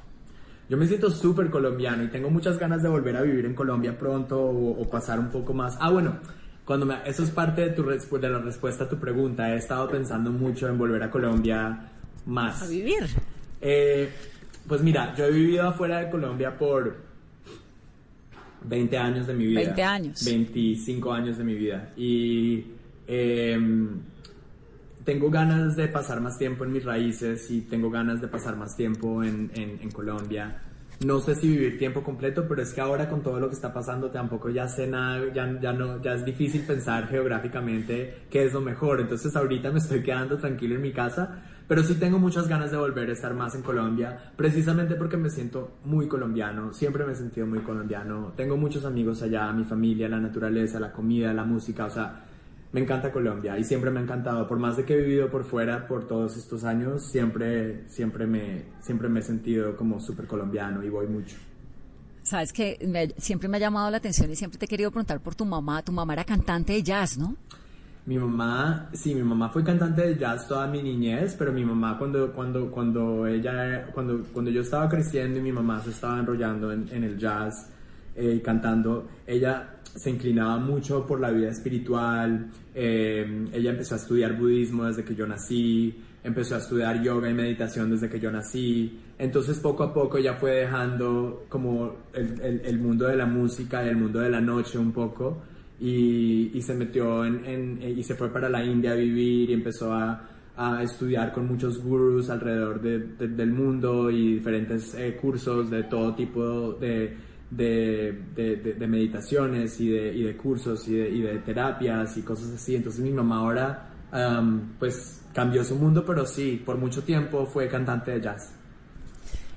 [0.69, 3.97] Yo me siento súper colombiano y tengo muchas ganas de volver a vivir en Colombia
[3.97, 5.77] pronto o, o pasar un poco más.
[5.79, 6.17] Ah, bueno,
[6.65, 9.53] cuando me- eso es parte de, tu de la respuesta a tu pregunta.
[9.53, 11.89] He estado pensando mucho en volver a Colombia
[12.25, 12.61] más.
[12.63, 13.03] A vivir.
[13.61, 14.09] Eh,
[14.67, 16.95] pues mira, yo he vivido afuera de Colombia por
[18.65, 19.61] 20 años de mi vida.
[19.61, 20.25] 20 años.
[20.25, 21.89] 25 años de mi vida.
[21.97, 22.65] Y
[23.07, 23.89] em,
[25.03, 28.75] tengo ganas de pasar más tiempo en mis raíces y tengo ganas de pasar más
[28.77, 30.61] tiempo en, en- en Colombia.
[31.05, 33.73] No sé si vivir tiempo completo, pero es que ahora con todo lo que está
[33.73, 38.53] pasando tampoco ya sé nada, ya, ya, no, ya es difícil pensar geográficamente qué es
[38.53, 39.01] lo mejor.
[39.01, 42.77] Entonces ahorita me estoy quedando tranquilo en mi casa, pero sí tengo muchas ganas de
[42.77, 47.15] volver a estar más en Colombia, precisamente porque me siento muy colombiano, siempre me he
[47.15, 48.31] sentido muy colombiano.
[48.37, 52.23] Tengo muchos amigos allá, mi familia, la naturaleza, la comida, la música, o sea,
[52.73, 54.47] me encanta Colombia y siempre me ha encantado.
[54.47, 58.63] Por más de que he vivido por fuera por todos estos años, siempre, siempre, me,
[58.81, 61.37] siempre me he sentido como súper colombiano y voy mucho.
[62.23, 65.19] Sabes que me- siempre me ha llamado la atención y siempre te he querido preguntar
[65.21, 65.83] por tu mamá.
[65.83, 67.35] Tu mamá era cantante de jazz, ¿no?
[68.05, 71.97] Mi mamá, sí, mi mamá fue cantante de jazz toda mi niñez, pero mi mamá
[71.97, 76.71] cuando, cuando, cuando ella, cuando, cuando yo estaba creciendo y mi mamá se estaba enrollando
[76.73, 77.69] en, en el jazz
[78.15, 83.97] eh, y cantando, ella se inclinaba mucho por la vida espiritual, eh, ella empezó a
[83.97, 88.31] estudiar budismo desde que yo nací, empezó a estudiar yoga y meditación desde que yo
[88.31, 93.85] nací, entonces poco a poco ella fue dejando como el, el- mundo de la música
[93.85, 95.43] y el mundo de la noche un poco
[95.79, 99.53] y, y se metió en, en- y se fue para la India a vivir y
[99.53, 105.17] empezó a, a estudiar con muchos gurús alrededor de- de- del mundo y diferentes eh,
[105.21, 107.15] cursos de todo tipo de,
[107.55, 112.17] de, de- de- de meditaciones y de, y de cursos y de, y de terapias
[112.17, 112.75] y cosas así.
[112.75, 117.67] Entonces mi mamá ahora am, pues cambió su mundo, pero sí, por mucho tiempo fue
[117.67, 118.51] cantante de jazz.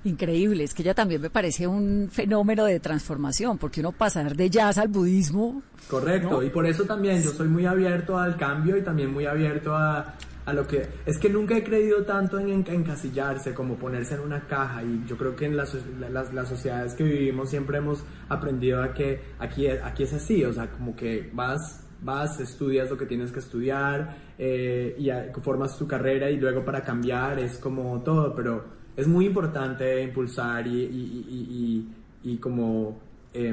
[0.04, 4.48] Increíble, es que ella también me parece un fenómeno de transformación, porque uno pasar de
[4.48, 6.42] jazz al budismo, Correcto, ¿No?
[6.42, 10.14] y por eso también yo soy muy abierto al cambio y también muy abierto a,
[10.46, 10.86] a lo que...
[11.04, 15.04] Es que nunca he creído tanto en, en- encasillarse como ponerse en una caja y
[15.06, 15.76] yo creo que en las,
[16.10, 20.52] las, las sociedades que vivimos siempre hemos aprendido a que aquí, aquí es así, o
[20.52, 25.10] sea, como que vas, vas, estudias lo que tienes que estudiar eh, y
[25.42, 28.64] formas tu carrera y luego para cambiar es como todo, pero
[28.96, 31.86] es muy importante impulsar y, y,
[32.24, 33.00] y- y- como...
[33.34, 33.52] eh,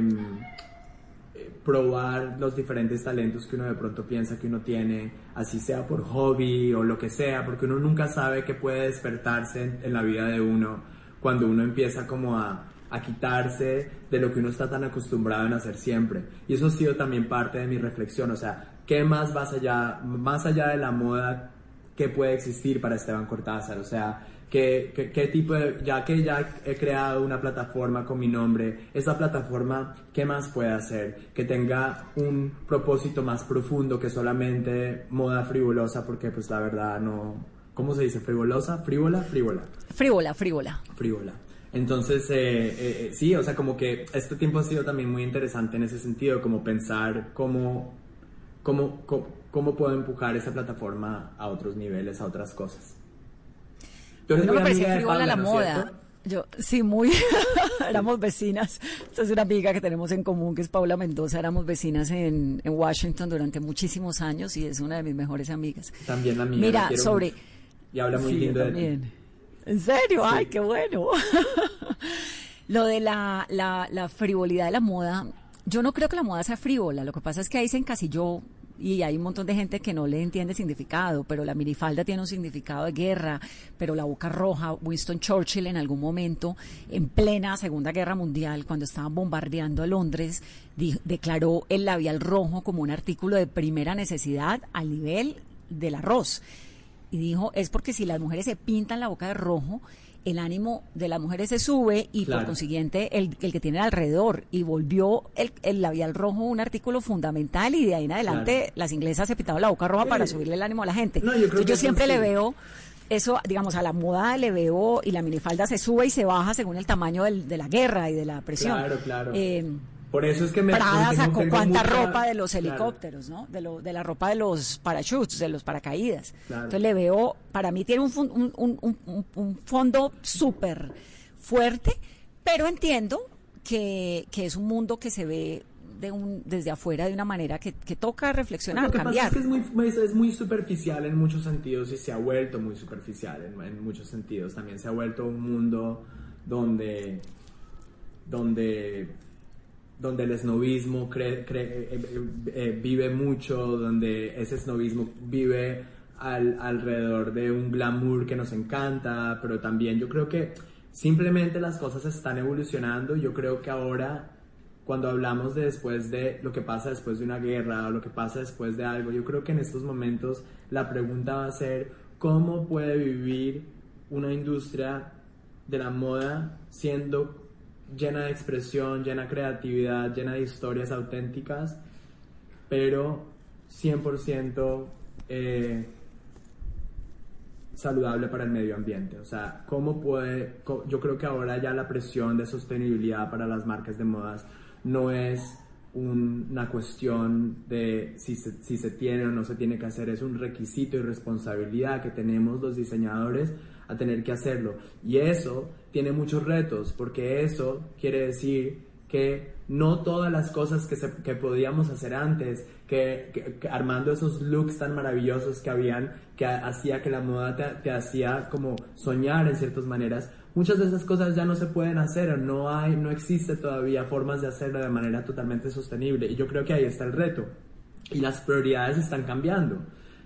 [1.63, 6.03] probar los diferentes talentos que uno de pronto piensa que uno tiene, así sea por
[6.03, 10.27] hobby o lo que sea, porque uno nunca sabe qué puede despertarse en, la vida
[10.27, 10.84] de uno
[11.19, 15.53] cuando uno empieza como a, a quitarse de lo que uno está tan acostumbrado en
[15.53, 16.23] hacer siempre.
[16.47, 19.99] Y eso ha sido también parte de mi reflexión, o sea, ¿qué más vas allá,
[20.03, 21.51] más allá de la moda,
[21.95, 23.77] qué puede existir para Esteban Cortázar?
[23.77, 28.20] O sea, ¿Qué, qué, qué tipo de, ya que ya he creado una plataforma con
[28.20, 31.32] mi nombre, esa plataforma, ¿qué más puede hacer?
[31.34, 37.44] Que tenga un propósito más profundo que solamente moda frivolosa, porque pues la verdad no,
[37.74, 38.20] ¿cómo se dice?
[38.20, 38.78] ¿Frivolosa?
[38.84, 39.24] ¿Frívola?
[39.24, 39.63] Frívola.
[39.89, 40.82] frívola, frívola.
[40.96, 41.34] Frívola.
[41.72, 45.24] Entonces, eh, eh, eh, sí, o sea, como que este tiempo ha sido también muy
[45.24, 47.96] interesante en ese sentido, como pensar cómo,
[48.62, 52.98] cómo, cómo, cómo puedo empujar esa plataforma a otros niveles, a otras cosas.
[54.29, 55.73] Eres No me parecía amiga Paula, la ¿no es moda.
[55.73, 55.93] cierto?
[56.25, 57.12] Yo, sí, muy.
[57.89, 58.79] éramos vecinas.
[59.09, 61.38] Esta es una amiga que tenemos en común, que es Paula Mendoza.
[61.39, 65.91] Éramos vecinas en, en Washington durante muchísimos años y es una de mis mejores amigas.
[66.05, 66.59] También la mía.
[66.59, 67.25] la Mira, quiero sobre.
[67.31, 67.38] mucho.
[67.91, 68.71] Y habla muy Sí, yo lindo de ti.
[68.71, 69.12] también.
[69.65, 70.23] ¿En serio?
[70.23, 70.29] Sí.
[70.31, 71.07] Ay, qué bueno.
[72.67, 75.27] Lo de la, la, la frivolidad de la moda,
[75.65, 77.03] yo no creo que la moda sea frívola.
[77.03, 78.41] Lo que pasa es que ahí se encasilló
[78.84, 82.19] y hay un montón de gente que no le entiende significado, pero la minifalda tiene
[82.19, 83.39] un significado de guerra,
[83.78, 86.58] pero la boca roja, Winston Churchill en algún momento,
[86.91, 90.43] en plena Segunda Guerra Mundial, cuando estaban bombardeando a Londres,
[91.06, 95.38] declaró el labial rojo como un artículo de primera necesidad al nivel
[95.69, 96.41] del arroz.
[97.10, 99.80] Y dijo, es porque si las mujeres se pintan la boca de rojo,
[100.25, 104.45] el ánimo de las mujeres se sube y por consiguiente el, el que tiene alrededor.
[104.51, 108.73] Y volvió el, el labial rojo un artículo fundamental y de ahí en adelante Claro.
[108.75, 110.09] las inglesas se pintaban la boca roja Sí.
[110.09, 111.19] para subirle el ánimo a la gente.
[111.21, 112.53] No, yo Entonces, siempre le veo
[113.09, 116.53] eso, digamos, a la moda le veo y la minifalda se sube y se baja
[116.53, 118.77] según el tamaño del- de la guerra y de la presión.
[118.77, 119.31] Claro, claro.
[119.36, 119.65] Eh,
[120.13, 122.67] Por eso es que me Prada sacó cuánta mucha- ropa de los Claro.
[122.67, 123.47] helicópteros, ¿no?
[123.49, 126.36] De, lo, de la ropa de los parachutes, de los paracaídas.
[126.45, 126.65] Claro.
[126.65, 130.91] Entonces le veo, para mí tiene un, un, un- un- fondo súper
[131.39, 131.93] fuerte,
[132.43, 133.21] pero entiendo
[133.63, 135.63] que, que es un mundo que se ve
[135.99, 139.30] de un, desde afuera de una manera que, que toca reflexionar, Lo que cambiar.
[139.30, 142.60] pasa es que es muy, es muy superficial en muchos sentidos y se ha vuelto
[142.60, 144.54] muy superficial en, en muchos sentidos.
[144.54, 146.04] También se ha vuelto un mundo
[146.45, 147.19] donde,
[148.30, 149.08] donde,
[149.99, 152.19] donde el esnovismo cre- cre- eh, eh,
[152.53, 155.84] eh, vive mucho, donde ese esnovismo vive
[156.19, 160.53] al- alrededor de un glamour que nos encanta, pero también yo creo que
[160.91, 163.15] simplemente las cosas están evolucionando.
[163.15, 164.29] Yo creo que ahora
[164.86, 168.09] cuando hablamos de después de lo que pasa después de una guerra o lo que
[168.09, 171.91] pasa después de algo, yo creo que en estos momentos la pregunta va a ser
[172.20, 173.63] cómo puede vivir
[174.09, 175.13] una industria
[175.68, 177.43] de la moda siendo
[177.96, 181.80] llena de expresión, llena de creatividad, llena de historias auténticas,
[182.70, 183.26] pero
[183.70, 184.86] 100%
[185.30, 185.86] eh,
[187.74, 189.20] saludable para el medio ambiente.
[189.20, 190.62] O sea, ¿cómo puede...?
[190.88, 194.46] Yo creo que ahora ya la presión de sostenibilidad para las marcas de modas
[194.84, 195.41] no es
[195.94, 200.24] una cuestión de si se, si se tiene o no se tiene que hacer, es
[200.24, 203.54] un requisito y responsabilidad que tenemos los diseñadores
[203.88, 204.76] a tener que hacerlo.
[205.04, 210.96] Y eso tiene muchos retos, porque eso quiere decir que no todas las cosas que,
[210.96, 217.02] se, que podíamos hacer antes, que, armando esos looks tan maravillosos que habían, que hacía
[217.02, 221.36] que la moda te, te hacía como soñar en ciertas maneras, muchas de esas cosas
[221.36, 225.24] ya no se pueden hacer, no hay, no existe todavía formas de hacerlo de manera
[225.24, 226.26] totalmente sostenible.
[226.26, 227.46] Y yo creo que ahí está el reto.
[228.12, 229.78] Y las prioridades están cambiando.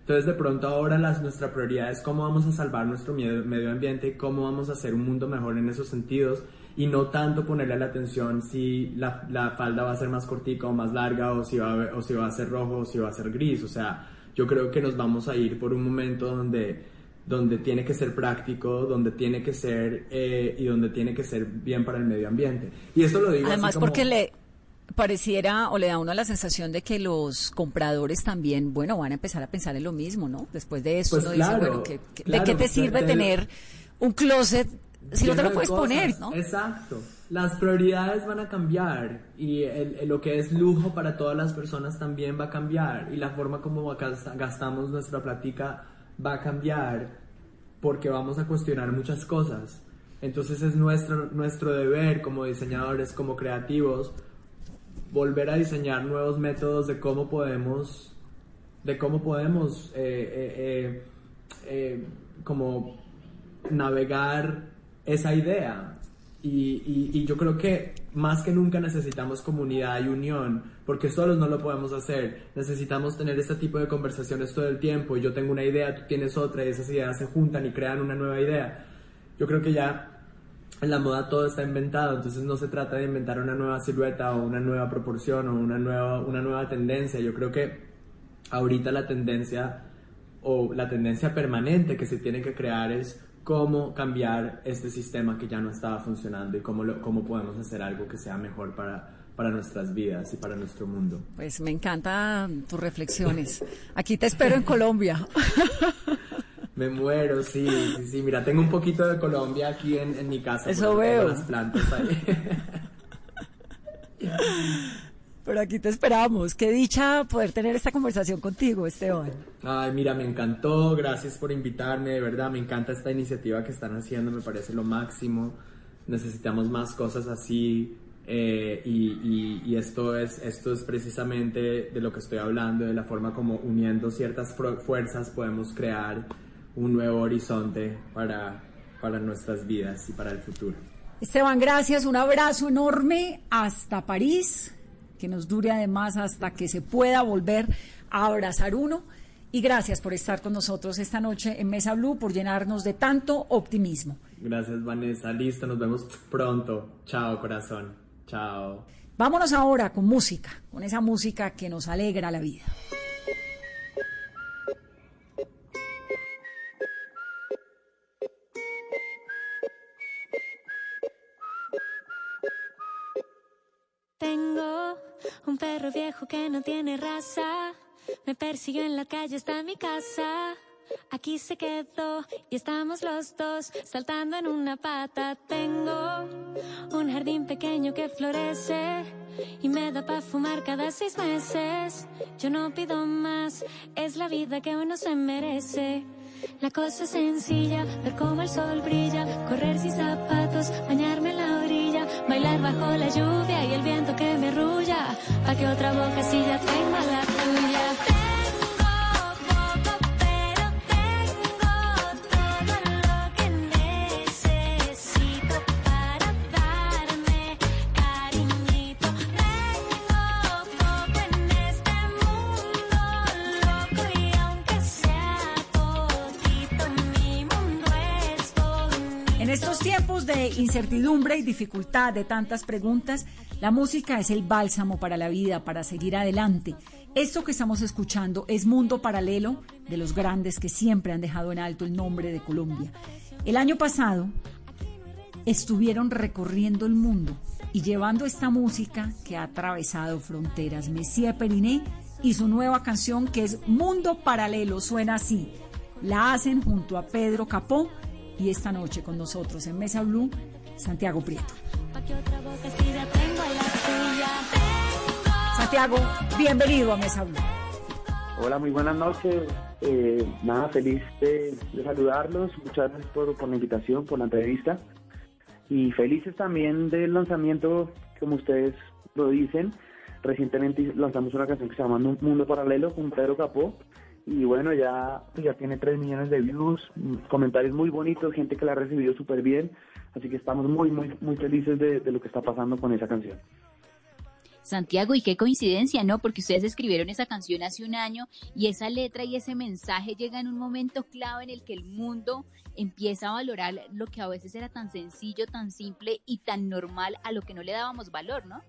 [0.08, 3.70] Entonces de pronto ahora las, nuestra prioridad es cómo vamos a salvar nuestro medio, medio
[3.70, 6.44] ambiente, cómo vamos a hacer un mundo mejor en esos sentidos
[6.78, 10.68] y no tanto ponerle la atención si la, la falda va a ser más cortica
[10.68, 13.00] o más larga o si, va a, o si va a ser rojo o si
[13.00, 13.62] va a ser gris.
[13.66, 16.86] O sea, yo creo que nos vamos a ir por un momento donde
[17.26, 21.46] donde tiene que ser práctico, donde tiene que ser eh, y donde tiene que ser
[21.46, 22.72] bien para el medio ambiente.
[22.96, 23.50] Y eso lo digo.
[23.50, 24.32] Además, porque le
[24.98, 29.14] pareciera o le da uno la sensación de que los compradores también, bueno, van a
[29.14, 30.48] empezar a pensar en lo mismo, ¿no?
[30.52, 33.48] Después de eso, pues dice, bueno, ¿de qué te sirve tener
[34.00, 34.68] un closet
[35.14, 36.34] si no te lo puedes poner, ¿no?
[36.34, 37.00] Exacto.
[37.30, 39.66] Las prioridades van a cambiar y
[40.08, 43.62] lo que es lujo para todas las personas también va a cambiar y la forma
[43.62, 43.96] como
[44.36, 45.86] gastamos nuestra plática
[46.26, 47.20] va a cambiar
[47.82, 49.80] porque vamos a cuestionar muchas cosas.
[50.22, 54.12] Entonces es nuestro, nuestro deber como diseñadores, como creativos,
[55.12, 58.16] volver a diseñar nuevos métodos de cómo podemos,
[58.84, 61.04] de cómo podemos eh, eh,
[61.66, 62.06] eh,
[62.44, 62.98] como
[63.70, 64.70] navegar
[65.06, 65.94] esa idea.
[66.44, 71.48] Y, y, yo creo que más que nunca necesitamos comunidad y unión, porque solos no
[71.48, 72.44] lo podemos hacer.
[72.56, 75.18] Necesitamos tener este tipo de conversaciones todo el tiempo.
[75.18, 78.16] Yo tengo una idea, tú tienes otra, y esas ideas se juntan y crean una
[78.16, 78.86] nueva idea.
[79.38, 80.17] Yo creo que ya
[80.82, 84.34] en la moda todo está inventado, entonces no se trata de inventar una nueva silueta
[84.34, 87.20] o una nueva proporción o una nueva, una nueva tendencia.
[87.20, 87.88] Yo creo que
[88.52, 89.84] ahorita la tendencia
[90.42, 95.48] o la tendencia permanente que se tiene que crear es cómo cambiar este sistema que
[95.48, 99.50] ya no estaba funcionando y cómo, cómo podemos hacer algo que sea mejor para, para
[99.50, 101.22] nuestras vidas y para nuestro mundo.
[101.36, 103.64] Pues me encantan tus reflexiones.
[103.96, 105.26] Aquí te espero en Colombia.
[106.78, 108.22] Me muero, sí, sí, sí.
[108.22, 110.70] Mira, tengo un poquito de Colombia aquí en, en mi casa.
[110.70, 111.28] Eso veo.
[111.28, 112.24] Las plantas ahí.
[115.44, 116.54] Pero aquí te esperamos.
[116.54, 119.32] Qué dicha poder tener esta conversación contigo, Esteban.
[119.64, 120.96] Ay, mira, me encantó.
[120.96, 122.12] Gracias por invitarme.
[122.12, 124.30] De verdad, me encanta esta iniciativa que están haciendo.
[124.30, 125.54] Me parece lo máximo.
[126.06, 127.98] Necesitamos más cosas así.
[128.28, 133.06] Eh, y, y, esto, es, esto es precisamente de lo que estoy hablando, de la
[133.06, 136.28] forma como uniendo ciertas fuerzas podemos crear
[136.78, 138.64] un nuevo horizonte para,
[139.02, 140.78] para nuestras vidas y para el futuro.
[141.20, 142.06] Esteban, gracias.
[142.06, 144.74] Un abrazo enorme hasta París
[145.18, 147.68] que nos dure además hasta que se pueda volver
[148.10, 149.04] a abrazar uno.
[149.52, 153.48] Y gracias por estar con nosotros esta noche en Mesa Blue, por llenarnos de tanto
[153.50, 154.18] optimismo.
[154.40, 155.32] Gracias, Vanessa.
[155.32, 157.02] Listo, nos vemos pronto.
[157.06, 157.96] Chao, corazón.
[158.28, 158.86] Chao.
[159.18, 162.66] Vámonos ahora con música, con esa música que nos alegra la vida.
[174.18, 174.98] Tengo
[175.46, 177.74] un perro viejo que no tiene raza.
[178.26, 180.56] Me persiguió en la calle hasta mi casa.
[181.12, 185.36] Aquí se quedó y estamos los dos saltando en una pata.
[185.36, 186.28] Tengo
[186.92, 189.06] un jardín pequeño que florece
[189.62, 192.08] y me da para fumar cada seis meses.
[192.40, 193.64] Yo no pido más,
[193.96, 196.06] es la vida que uno se merece.
[196.62, 201.64] La cosa es sencilla, ver cómo el sol brilla, correr sin zapatos, bañarme en la
[201.64, 201.87] orilla,
[202.28, 205.16] bailar bajo la lluvia y el viento que me arrulla,
[205.46, 208.27] pa' que otra boca ya tenga la tuya.
[229.48, 233.26] De incertidumbre y dificultad, de tantas preguntas,
[233.62, 236.76] la música es el bálsamo para la vida, para seguir adelante.
[237.16, 241.60] Esto que estamos escuchando es Mundo Paralelo de los grandes que siempre han dejado en
[241.60, 242.92] alto el nombre de Colombia.
[243.46, 244.28] El año pasado
[245.46, 247.38] estuvieron recorriendo el mundo
[247.72, 250.90] y llevando esta música que ha atravesado fronteras.
[250.90, 251.84] Messier Periné
[252.22, 255.54] y su nueva canción que es Mundo Paralelo suena así.
[256.02, 257.90] La hacen junto a Pedro Capó
[258.40, 260.30] y esta noche con nosotros en Mesa Blue,
[260.76, 261.54] Santiago Prieto.
[265.58, 265.98] Santiago,
[266.38, 267.38] bienvenido a Mesa Blue.
[268.40, 269.44] Hola, muy buenas noches.
[269.82, 272.52] Eh, nada, feliz de, de saludarlos.
[272.60, 274.80] Muchas gracias por, por la invitación, por la entrevista.
[275.70, 278.76] Y felices también del lanzamiento, como ustedes
[279.16, 279.74] lo dicen.
[280.22, 283.74] Recientemente lanzamos una canción que se llama Mundo Paralelo con Pedro Capó.
[284.28, 286.82] Y bueno, ya, ya tiene 3 millones de views,
[287.30, 289.72] comentarios muy bonitos, gente que la ha recibido súper bien.
[290.14, 293.08] Así que estamos muy, muy, muy felices de, de lo que está pasando con esa
[293.08, 293.40] canción.
[294.64, 296.20] Santiago, y qué coincidencia, ¿no?
[296.20, 300.42] Porque ustedes escribieron esa canción hace un año y esa letra y ese mensaje llega
[300.42, 304.28] en un momento clave en el que el mundo empieza a valorar lo que a
[304.28, 308.12] veces era tan sencillo, tan simple y tan normal a lo que no le dábamos
[308.12, 308.62] valor, ¿no?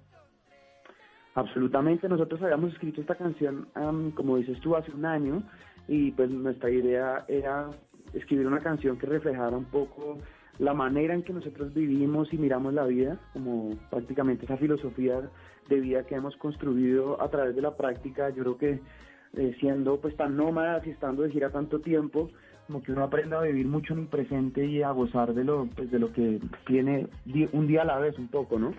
[1.39, 5.45] Absolutamente, nosotros habíamos escrito esta canción, um, como dices tú, hace un año
[5.87, 7.71] y pues nuestra idea era
[8.13, 10.19] escribir una canción que reflejara un poco
[10.59, 15.31] la manera en que nosotros vivimos y miramos la vida, como prácticamente esa filosofía
[15.69, 18.81] de vida que hemos construido a través de la práctica, yo creo que
[19.35, 22.31] eh, siendo pues tan nómadas y estando de gira tanto tiempo,
[22.67, 25.67] como que uno aprenda a vivir mucho en el presente y a gozar de lo,
[25.67, 27.07] pues, de lo que tiene
[27.53, 28.75] un día a la vez un poco, ¿no?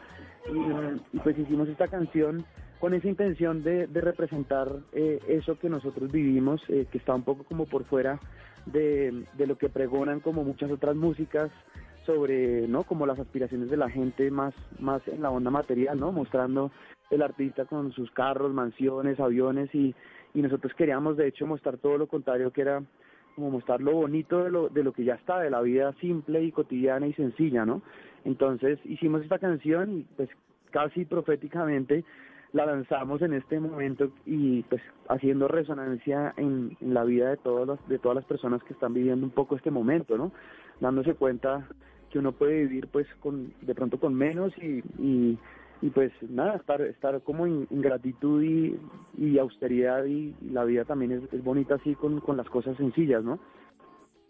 [0.54, 2.46] Y, pues hicimos esta canción
[2.80, 7.44] con esa intención de, representar eh, eso que nosotros vivimos, eh, que está un poco
[7.44, 8.20] como por fuera
[8.66, 11.50] de, lo que pregonan como muchas otras músicas
[12.06, 12.84] sobre, ¿no?
[12.84, 16.12] Como las aspiraciones de la gente más, más en la onda material, ¿no?
[16.12, 16.72] Mostrando
[17.10, 19.94] el artista con sus carros, mansiones, aviones y
[20.34, 22.82] nosotros queríamos de hecho mostrar todo lo contrario que era
[23.40, 26.44] como mostrar lo bonito de lo, de lo que ya está, de la vida simple
[26.44, 27.82] y cotidiana y sencilla, ¿no?
[28.26, 30.30] Entonces hicimos esta canción y pues
[30.72, 32.04] casi proféticamente
[32.52, 37.88] la lanzamos en este momento y pues haciendo resonancia en, la vida de todas las,
[37.88, 40.32] de todas las personas que están viviendo un poco este momento, ¿no?
[40.82, 41.66] Dándose cuenta
[42.10, 45.38] que uno puede vivir pues con de pronto con menos y, y,
[45.82, 48.80] y pues nada, estar estar como en, en gratitud y,
[49.18, 52.76] y austeridad y, y, la vida también es, es bonita así con, con las cosas
[52.78, 53.40] sencillas, ¿no?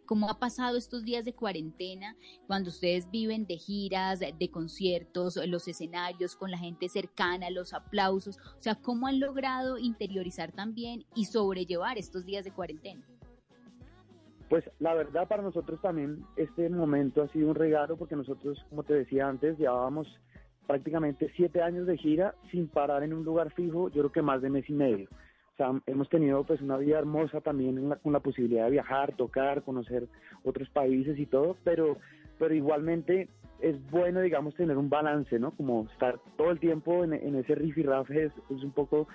[0.09, 2.15] cómo ha pasado estos días de cuarentena,
[2.47, 8.39] cuando ustedes viven de giras, de conciertos, los escenarios, con la gente cercana, los aplausos,
[8.57, 13.05] o sea, cómo han logrado interiorizar también y sobrellevar estos días de cuarentena.
[14.49, 18.81] Pues la verdad para nosotros también este momento ha sido un regalo porque nosotros, como
[18.81, 20.07] te decía antes, llevábamos
[20.69, 24.41] prácticamente siete años de gira sin parar en un lugar fijo, yo creo que más
[24.41, 25.09] de mes y medio
[25.59, 30.07] sea, hemos tenido pues una vida hermosa también con la posibilidad de viajar, tocar, conocer
[30.43, 31.97] otros países y todo, pero,
[32.39, 33.27] pero igualmente
[33.59, 35.51] es bueno, digamos, tener un balance, ¿no?
[35.51, 39.07] Como estar todo el tiempo en, en ese rifirrafe es, es un poco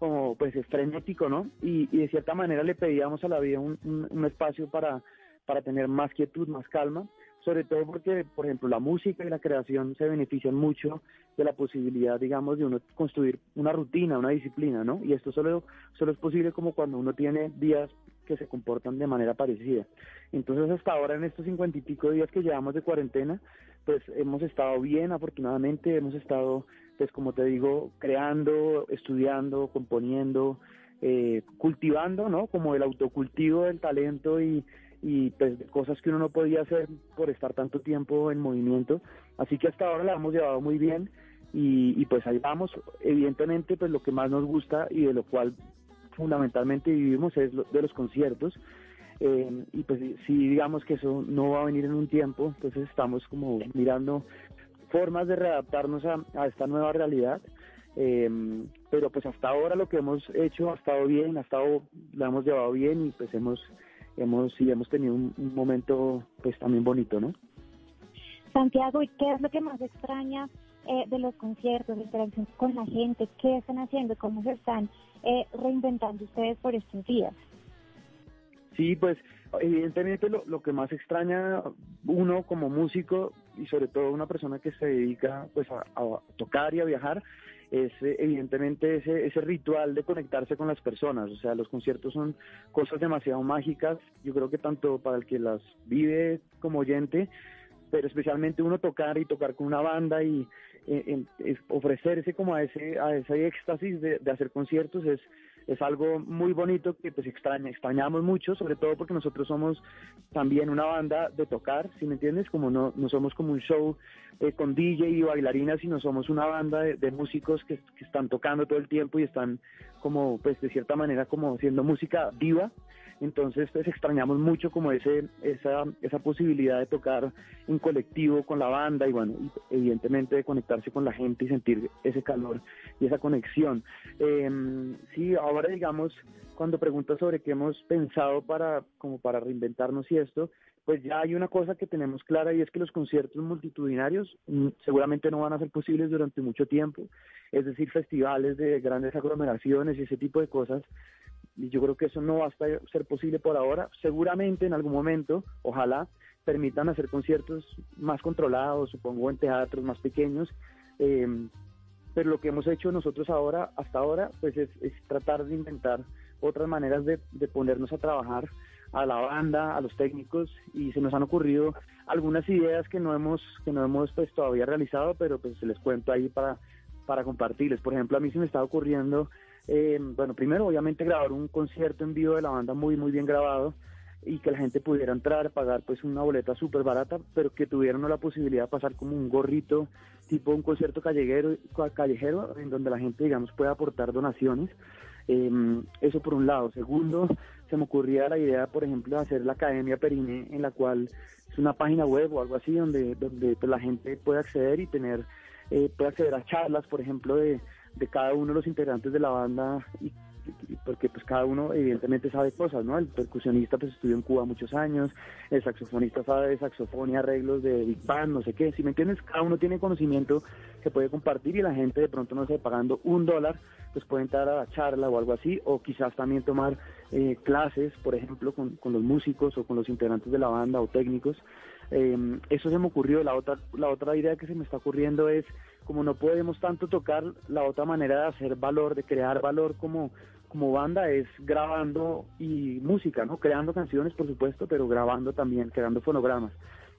[0.00, 1.46] como pues es frenético, ¿no?
[1.62, 5.00] Y, y, de cierta manera le pedíamos a la vida un, un, un espacio para,
[5.46, 7.06] para tener más quietud, más calma
[7.44, 11.02] sobre todo porque, por ejemplo, la música y la creación se benefician mucho
[11.36, 15.00] de la posibilidad, digamos, de uno construir una rutina, una disciplina, ¿no?
[15.02, 15.64] Y esto solo,
[15.98, 17.90] solo es posible como cuando uno tiene días
[18.26, 19.86] que se comportan de manera parecida.
[20.30, 23.40] Entonces, hasta ahora, en estos cincuenta y pico días que llevamos de cuarentena,
[23.84, 26.64] pues hemos estado bien, afortunadamente, hemos estado,
[26.98, 30.58] pues como te digo, creando, estudiando, componiendo,
[31.00, 32.46] eh, cultivando, ¿no?
[32.46, 34.64] Como el autocultivo del talento y
[35.02, 39.00] y pues cosas que uno no podía hacer por estar tanto tiempo en movimiento.
[39.36, 41.10] Así que hasta ahora la hemos llevado muy bien
[41.52, 42.70] y, pues ahí vamos.
[43.00, 45.54] Evidentemente pues lo que más nos gusta y de lo cual
[46.12, 48.54] fundamentalmente vivimos es lo, de los conciertos.
[49.18, 52.88] Eh, y pues si digamos que eso no va a venir en un tiempo, entonces
[52.88, 54.24] estamos como mirando
[54.90, 57.40] formas de readaptarnos a, esta nueva realidad.
[57.96, 58.30] Eh,
[58.88, 61.82] pero pues hasta ahora lo que hemos hecho ha estado bien, ha estado,
[62.14, 63.60] lo hemos llevado bien y pues hemos
[64.16, 67.32] hemos sí hemos tenido un, un, momento pues también bonito, ¿no?
[68.52, 70.48] Santiago, ¿y qué es lo que más extraña
[70.86, 73.28] eh, de los conciertos, de interacción con la gente?
[73.40, 74.16] ¿Qué están haciendo?
[74.16, 74.88] ¿Cómo se están
[75.22, 77.32] eh, reinventando ustedes por estos días?
[78.76, 79.16] Sí, pues
[79.60, 81.62] evidentemente lo, lo que más extraña
[82.06, 86.74] uno como músico y sobre todo una persona que se dedica pues a, a tocar
[86.74, 87.22] y a viajar
[87.72, 91.30] es eh, evidentemente ese, ese ritual de conectarse con las personas.
[91.30, 92.36] O sea, los conciertos son
[92.70, 97.30] cosas demasiado mágicas, yo creo que tanto para el que las vive como oyente,
[97.90, 100.46] pero especialmente uno tocar y tocar con una banda y
[100.86, 105.20] eh, eh, ofrecerse como a ese, a ese éxtasis de, de hacer conciertos es
[105.66, 109.82] es algo muy bonito que pues extraña, extrañamos mucho, sobre todo porque nosotros somos
[110.32, 112.48] también una banda de tocar, si me entiendes?
[112.50, 113.96] Como no, somos como un show
[114.40, 118.66] eh, con DJ y bailarinas, sino somos una banda de, músicos que, que, están tocando
[118.66, 119.58] todo el tiempo y están
[120.00, 122.70] como, pues de cierta manera, como haciendo música viva
[123.22, 127.32] entonces pues extrañamos mucho como ese esa esa posibilidad de tocar
[127.68, 129.34] en colectivo con la banda y bueno
[129.70, 132.60] evidentemente de conectarse con la gente y sentir ese calor
[133.00, 133.84] y esa conexión
[134.18, 134.50] eh,
[135.14, 135.36] sí
[135.68, 136.12] digamos
[136.54, 140.50] cuando preguntas sobre qué hemos pensado para como para reinventarnos y esto
[140.84, 144.68] pues ya hay una cosa que tenemos clara y es que los conciertos multitudinarios mm,
[144.84, 147.06] seguramente no van a ser posibles durante mucho tiempo,
[147.52, 150.82] es decir, festivales de grandes aglomeraciones y ese tipo de cosas
[151.56, 153.90] y yo creo que eso no va a ser posible por ahora.
[154.00, 156.08] Seguramente en algún momento, ojalá,
[156.44, 157.64] permitan hacer conciertos
[157.96, 160.48] más controlados, supongo en teatros más pequeños.
[160.98, 161.26] Eh,
[162.14, 164.68] pero lo que hemos hecho nosotros ahora, hasta ahora, pues es,
[165.06, 166.00] tratar de inventar
[166.40, 168.48] otras maneras de, ponernos a trabajar
[168.92, 171.74] a la banda, a los técnicos y se nos han ocurrido
[172.06, 175.78] algunas ideas que no hemos que no hemos pues todavía realizado, pero pues se les
[175.78, 176.58] cuento ahí para
[177.06, 177.80] para compartirles.
[177.80, 179.30] Por ejemplo, a mí se me está ocurriendo
[179.68, 183.26] eh, bueno, primero obviamente grabar un concierto en vivo de la banda muy, muy bien
[183.26, 183.74] grabado
[184.24, 188.02] y que la gente pudiera entrar, pagar pues una boleta súper barata, pero que tuvieran
[188.08, 189.88] la posibilidad de pasar como un gorrito,
[190.28, 191.56] tipo un concierto callejero,
[191.94, 194.70] callejero en donde la gente, digamos, pueda aportar donaciones.
[195.28, 196.70] Em, eso por un lado.
[196.72, 197.28] Segundo,
[197.70, 201.08] se me ocurría la idea, por ejemplo, de hacer la Academia Perine, en la cual
[201.50, 204.86] es una página web o algo así, donde, donde pues, la gente puede acceder y
[204.86, 205.24] tener,
[205.70, 207.60] eh, puede acceder a charlas, por ejemplo, de
[207.94, 210.12] de cada uno de los integrantes de la banda y,
[210.84, 212.98] porque pues cada uno evidentemente sabe cosas, ¿no?
[212.98, 215.10] El percusionista pues estudió en Cuba muchos años,
[215.50, 218.90] el saxofonista sabe de saxofón y arreglos de Big Band, no sé qué, si me
[218.90, 220.42] entiendes, cada uno tiene conocimiento
[220.82, 223.60] que puede compartir y la gente de pronto no sé, pagando un dólar,
[223.92, 226.76] pues puede entrar a la charla o algo así, o quizás también tomar
[227.12, 230.80] eh, clases, por ejemplo, con, con los músicos o con los integrantes de la banda
[230.80, 231.36] o técnicos.
[231.94, 235.28] Eh, eso se me ocurrió, la otra, la otra idea que se me está ocurriendo
[235.28, 235.44] es
[235.84, 240.10] como no podemos tanto tocar, la otra manera de hacer valor, de crear valor como,
[240.48, 243.36] como banda es grabando y música, ¿no?
[243.36, 246.52] Creando canciones, por supuesto, pero grabando también, creando fonogramas.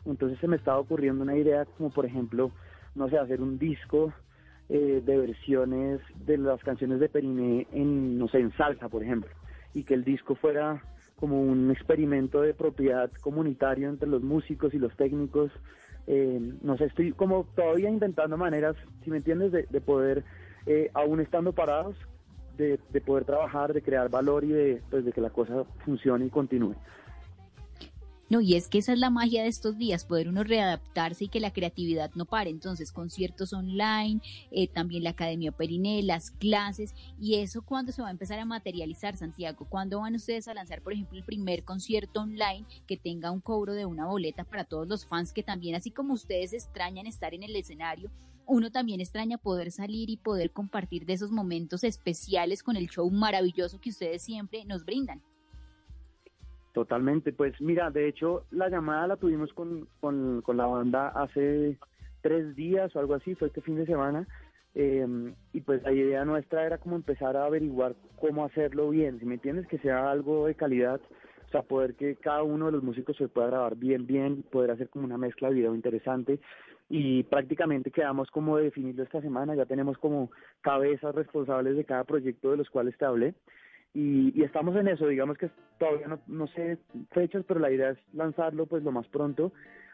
[0.06, 2.52] Entonces se me estaba ocurriendo una idea como, por ejemplo,
[2.94, 4.14] no sé, hacer un disco
[4.70, 9.32] eh, de versiones de las canciones de Periné en, no sé, en salsa, por ejemplo,
[9.74, 10.84] y que el disco fuera
[11.16, 15.52] como un experimento de propiedad comunitario entre los músicos y los técnicos
[16.08, 20.24] eh, no sé, estoy como todavía inventando maneras, si me entiendes, de, poder,
[20.66, 21.96] eh, aún estando parados,
[22.58, 26.26] de, de, poder trabajar, de crear valor y de, pues, de que la cosa funcione
[26.26, 26.76] y continúe.
[28.34, 31.28] No, y es que esa es la magia de estos días, poder uno readaptarse y
[31.28, 32.50] que la creatividad no pare.
[32.50, 38.08] Entonces, conciertos online, eh, también la Academia Periné, las clases, y eso cuando se va
[38.08, 42.22] a empezar a materializar, Santiago, ¿cuándo van ustedes a lanzar, por ejemplo, el primer concierto
[42.22, 45.92] online que tenga un cobro de una boleta para todos los fans que también, así
[45.92, 48.10] como ustedes extrañan estar en el escenario,
[48.48, 53.08] uno también extraña poder salir y poder compartir de esos momentos especiales con el show
[53.12, 55.22] maravilloso que ustedes siempre nos brindan?
[56.74, 61.78] Totalmente, pues mira, de hecho la llamada la tuvimos con, con, la banda hace
[62.22, 64.28] tres días o algo así, fue este fin de semana,
[64.74, 65.06] eh,
[65.54, 69.36] y pues la idea nuestra era como empezar a averiguar cómo hacerlo bien, si me
[69.36, 71.00] entiendes, que sea algo de calidad,
[71.46, 74.72] o sea, poder que cada uno de los músicos se pueda grabar bien, bien, poder
[74.72, 76.40] hacer como una mezcla de video interesante,
[76.90, 82.04] y prácticamente quedamos como de definirlo esta semana, ya tenemos como cabezas responsables de cada
[82.04, 83.36] proyecto de los cuales te hablé,
[83.94, 86.80] y, estamos en eso, digamos que todavía no, no sé
[87.12, 89.52] fechas, pero la idea es lanzarlo pues lo más pronto.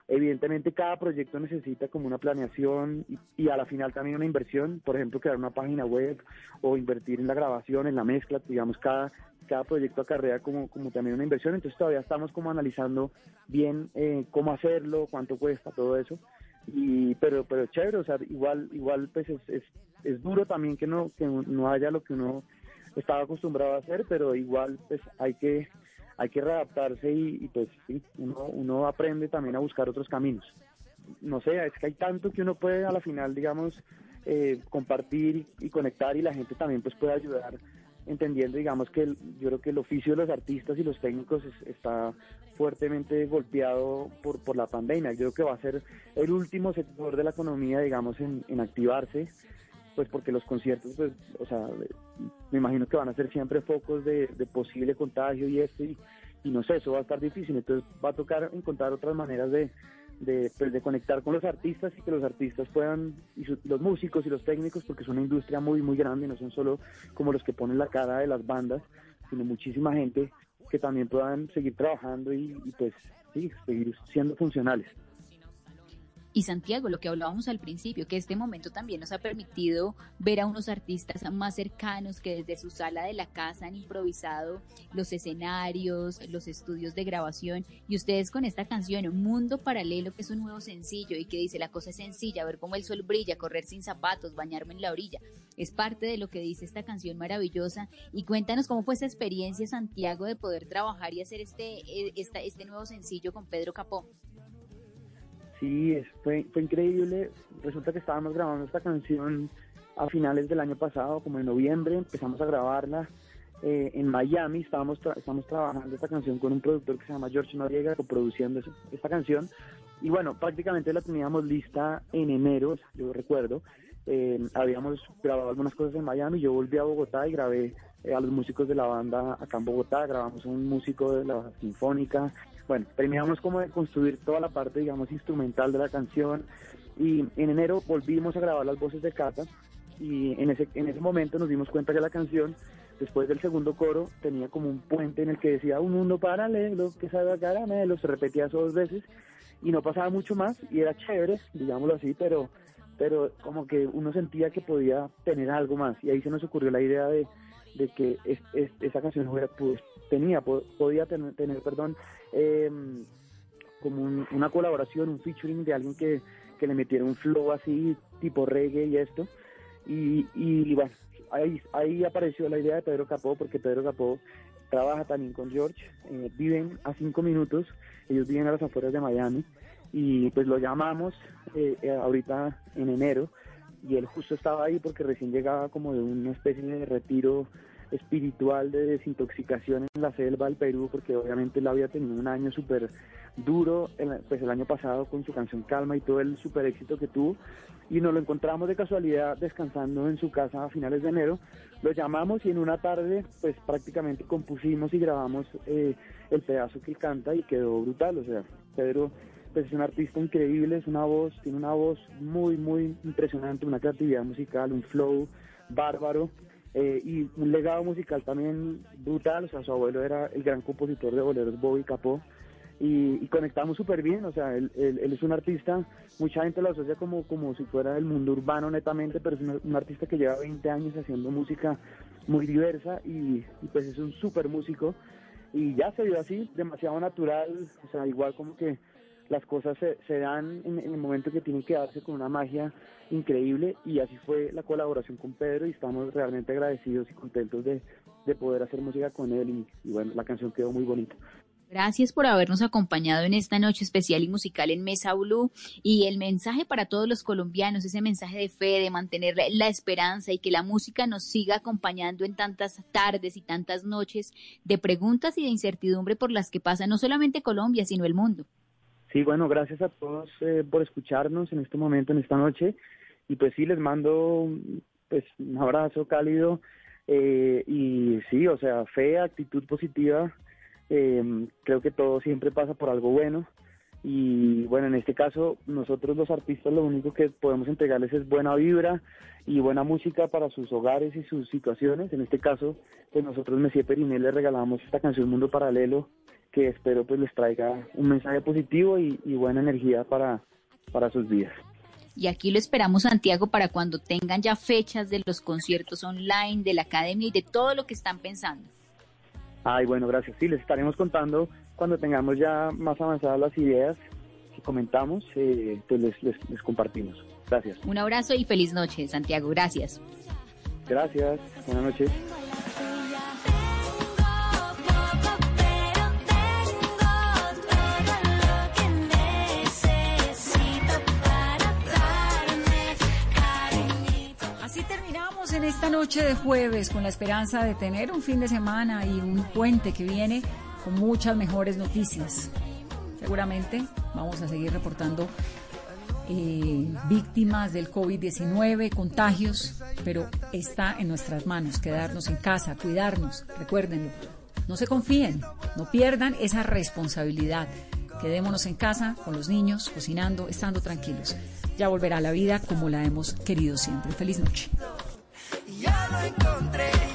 [0.07, 3.05] Evidentemente cada proyecto necesita como una planeación
[3.37, 6.17] y, a la final también una inversión, por ejemplo crear una página web
[6.61, 9.11] o invertir en la grabación, en la mezcla, digamos cada,
[9.47, 13.11] cada proyecto acarrea como, como también una inversión, entonces todavía estamos como analizando
[13.47, 16.17] bien eh, cómo hacerlo, cuánto cuesta, todo eso.
[16.67, 19.63] Y, pero pero chévere, o sea, igual igual pues es, es,
[20.03, 22.43] es duro también que no que no haya lo que uno
[22.95, 25.67] estaba acostumbrado a hacer, pero igual pues hay que
[26.19, 30.45] hay que readaptarse y, pues sí, uno, uno aprende también a buscar otros caminos.
[31.21, 33.81] No sé, es que hay tanto que uno puede a la final, digamos,
[34.25, 37.57] eh, compartir y, conectar y la gente también pues puede ayudar
[38.05, 39.05] entendiendo, digamos, que
[39.39, 42.11] yo creo que el oficio de los artistas y los técnicos está
[42.55, 45.13] fuertemente golpeado por, por la pandemia.
[45.13, 45.81] Yo creo que va a ser
[46.17, 49.29] el último sector de la economía, digamos, en, en activarse
[49.95, 51.67] pues porque los conciertos, pues, o sea,
[52.51, 55.97] me imagino que van a ser siempre focos de, posible contagio y esto, y,
[56.45, 59.69] no sé, eso va a estar difícil, entonces va a tocar encontrar otras maneras de,
[60.19, 64.25] de, pues, de conectar con los artistas y que los artistas puedan, y los músicos
[64.25, 66.79] y los técnicos, porque es una industria muy, muy grande, no son solo
[67.13, 68.81] como los que ponen la cara de las bandas,
[69.29, 70.31] sino muchísima gente
[70.69, 72.93] que también puedan seguir trabajando y, y pues
[73.33, 74.87] sí, seguir siendo funcionales.
[76.31, 80.39] Y Santiago, lo que hablábamos al principio, que este momento también nos ha permitido ver
[80.39, 84.61] a unos artistas más cercanos que desde su sala de la casa han improvisado
[84.93, 87.65] los escenarios, los estudios de grabación.
[87.87, 91.37] Y ustedes con esta canción, Un Mundo Paralelo, que es un nuevo sencillo y que
[91.37, 94.81] dice la cosa es sencilla, ver cómo el sol brilla, correr sin zapatos, bañarme en
[94.81, 95.19] la orilla.
[95.57, 97.89] Es parte de lo que dice esta canción maravillosa.
[98.13, 102.65] Y cuéntanos cómo fue esa experiencia, Santiago, de poder trabajar y hacer este, eh, este
[102.65, 104.07] nuevo sencillo con Pedro Capó.
[105.59, 107.31] Sí, fue, fue increíble.
[107.63, 109.49] Resulta que estábamos grabando esta canción
[109.97, 113.09] a finales del año pasado, como en noviembre, empezamos a grabarla
[113.61, 117.57] eh, en Miami, estábamos, estamos trabajando esta canción con un productor que se llama George
[117.57, 119.49] Noriega, coproduciendo esta canción.
[120.01, 123.61] Y bueno, prácticamente la teníamos lista en enero, yo recuerdo.
[124.05, 127.73] Eh, habíamos grabado algunas cosas en Miami, yo volví a Bogotá y grabé
[128.05, 131.51] eh, a los músicos de la banda acá en Bogotá, grabamos un músico de la
[131.59, 132.31] Sinfónica,
[132.69, 136.43] bueno, terminamos como de construir toda la parte, digamos, instrumental de la canción
[136.99, 139.41] y en enero volvimos a grabar las voces de Cata
[139.99, 142.55] y en ese, en ese momento nos dimos cuenta que la canción,
[142.99, 146.93] después del segundo coro, tenía como un puente en el que decía un mundo paralelo
[146.99, 149.03] que sabe a caramelo, se repetía eso dos veces
[149.63, 152.49] y no pasaba mucho más y era chévere, digámoslo así, pero,
[152.99, 156.69] pero como que uno sentía que podía tener algo más y ahí se nos ocurrió
[156.69, 157.25] la idea de,
[157.79, 158.17] de que
[158.81, 161.95] esa canción hubiera, pues, tenía, podía tener, tener perdón,
[162.33, 163.05] em,
[163.81, 166.21] como una colaboración, un featuring de alguien que,
[166.59, 169.27] que, le metiera un flow así, tipo reggae y esto.
[169.87, 170.91] Y, y bueno,
[171.31, 174.19] ahí, ahí apareció la idea de Pedro Capó, porque Pedro Capó
[174.69, 177.65] trabaja también con George, eh, viven a cinco minutos,
[178.09, 179.43] ellos viven a las afueras de Miami,
[179.93, 181.15] y pues lo llamamos
[181.55, 183.29] eh, eh, ahorita en enero,
[183.87, 187.47] y él justo estaba ahí porque recién llegaba como de una especie de retiro
[187.91, 192.51] espiritual de desintoxicación en la selva del Perú, porque obviamente él había tenido un año
[192.51, 192.89] súper
[193.37, 193.89] duro,
[194.27, 197.35] pues el año pasado con su canción Calma y todo el súper éxito que tuvo,
[197.89, 201.39] y nos lo encontramos de casualidad descansando en su casa a finales de enero,
[201.81, 205.95] lo llamamos y en una tarde pues prácticamente compusimos y grabamos eh,
[206.29, 208.43] el pedazo que canta y quedó brutal, o sea,
[208.75, 209.11] Pedro
[209.53, 213.79] pues es un artista increíble, es una voz, tiene una voz muy, muy impresionante, una
[213.79, 215.27] creatividad musical, un flow
[215.69, 216.29] bárbaro,
[216.73, 221.13] eh, y un legado musical también brutal, o sea, su abuelo era el gran compositor
[221.13, 222.21] de boleros Bobby Capó,
[222.81, 225.85] y, conectamos súper bien, o sea, él, es un artista,
[226.17, 229.75] mucha gente lo asocia como, como si fuera del mundo urbano netamente, pero es un,
[229.75, 231.77] artista que lleva 20 años haciendo música
[232.27, 234.95] muy diversa y, y pues es un súper músico,
[235.51, 238.77] y ya se dio así, demasiado natural, o sea, igual como que
[239.29, 242.73] las cosas se, se dan en, el momento que tienen que darse con una magia
[243.11, 247.81] increíble y así fue la colaboración con Pedro y estamos realmente agradecidos y contentos de,
[248.39, 251.15] poder hacer música con él y, bueno, la canción quedó muy bonita.
[251.67, 255.51] Gracias por habernos acompañado en esta noche especial y musical en Mesa Blue.
[255.81, 260.31] Y el mensaje para todos los colombianos, ese mensaje de fe, de mantener la esperanza
[260.31, 264.31] y que la música nos siga acompañando en tantas tardes y tantas noches
[264.63, 268.45] de preguntas y de incertidumbre por las que pasa no solamente Colombia, sino el mundo.
[269.11, 272.75] Sí, bueno, gracias a todos eh, por escucharnos en este momento, en esta noche.
[273.27, 274.49] Y pues sí, les mando
[275.07, 276.59] pues un abrazo cálido.
[277.07, 280.31] Eh, y sí, o sea, fe, actitud positiva.
[280.91, 283.47] Eh, creo que todo siempre pasa por algo bueno.
[284.03, 288.55] Y bueno, en este caso, nosotros los artistas lo único que podemos entregarles es buena
[288.55, 289.01] vibra
[289.45, 292.13] y buena música para sus hogares y sus situaciones.
[292.13, 292.77] En este caso,
[293.11, 296.07] pues nosotros, Messier Periné, le regalamos esta canción Mundo Paralelo
[296.51, 300.41] que espero pues les traiga un mensaje positivo y, buena energía para,
[300.91, 301.53] para sus vidas.
[302.15, 306.73] Y aquí lo esperamos, Santiago, para cuando tengan ya fechas de los conciertos online, de
[306.73, 308.67] la academia y de todo lo que están pensando.
[309.63, 310.35] Ay, bueno, gracias.
[310.39, 313.97] Sí, les estaremos contando cuando tengamos ya más avanzadas las ideas
[314.55, 317.17] que comentamos, eh, pues les, les compartimos.
[317.49, 317.77] Gracias.
[317.85, 319.49] Un abrazo y feliz noche, Santiago.
[319.49, 320.01] Gracias.
[320.87, 321.39] Gracias.
[321.67, 322.48] Buenas noches.
[335.59, 339.09] En esta noche de jueves con la esperanza de tener un fin de semana y
[339.09, 340.41] un puente que viene
[340.85, 342.49] con muchas mejores noticias.
[343.19, 343.83] Seguramente
[344.15, 345.27] vamos a seguir reportando
[346.29, 354.11] eh, víctimas del COVID-19, contagios, pero está en nuestras manos quedarnos en casa, cuidarnos, recuérdenlo.
[354.69, 355.41] No se confíen,
[355.75, 357.67] no pierdan esa responsabilidad
[358.21, 361.37] Quedémonos en casa con los niños, cocinando, estando tranquilos.
[361.77, 364.11] Ya volverá la vida como la hemos querido siempre.
[364.11, 364.69] Feliz noche
[365.67, 367.08] ya lo encontré.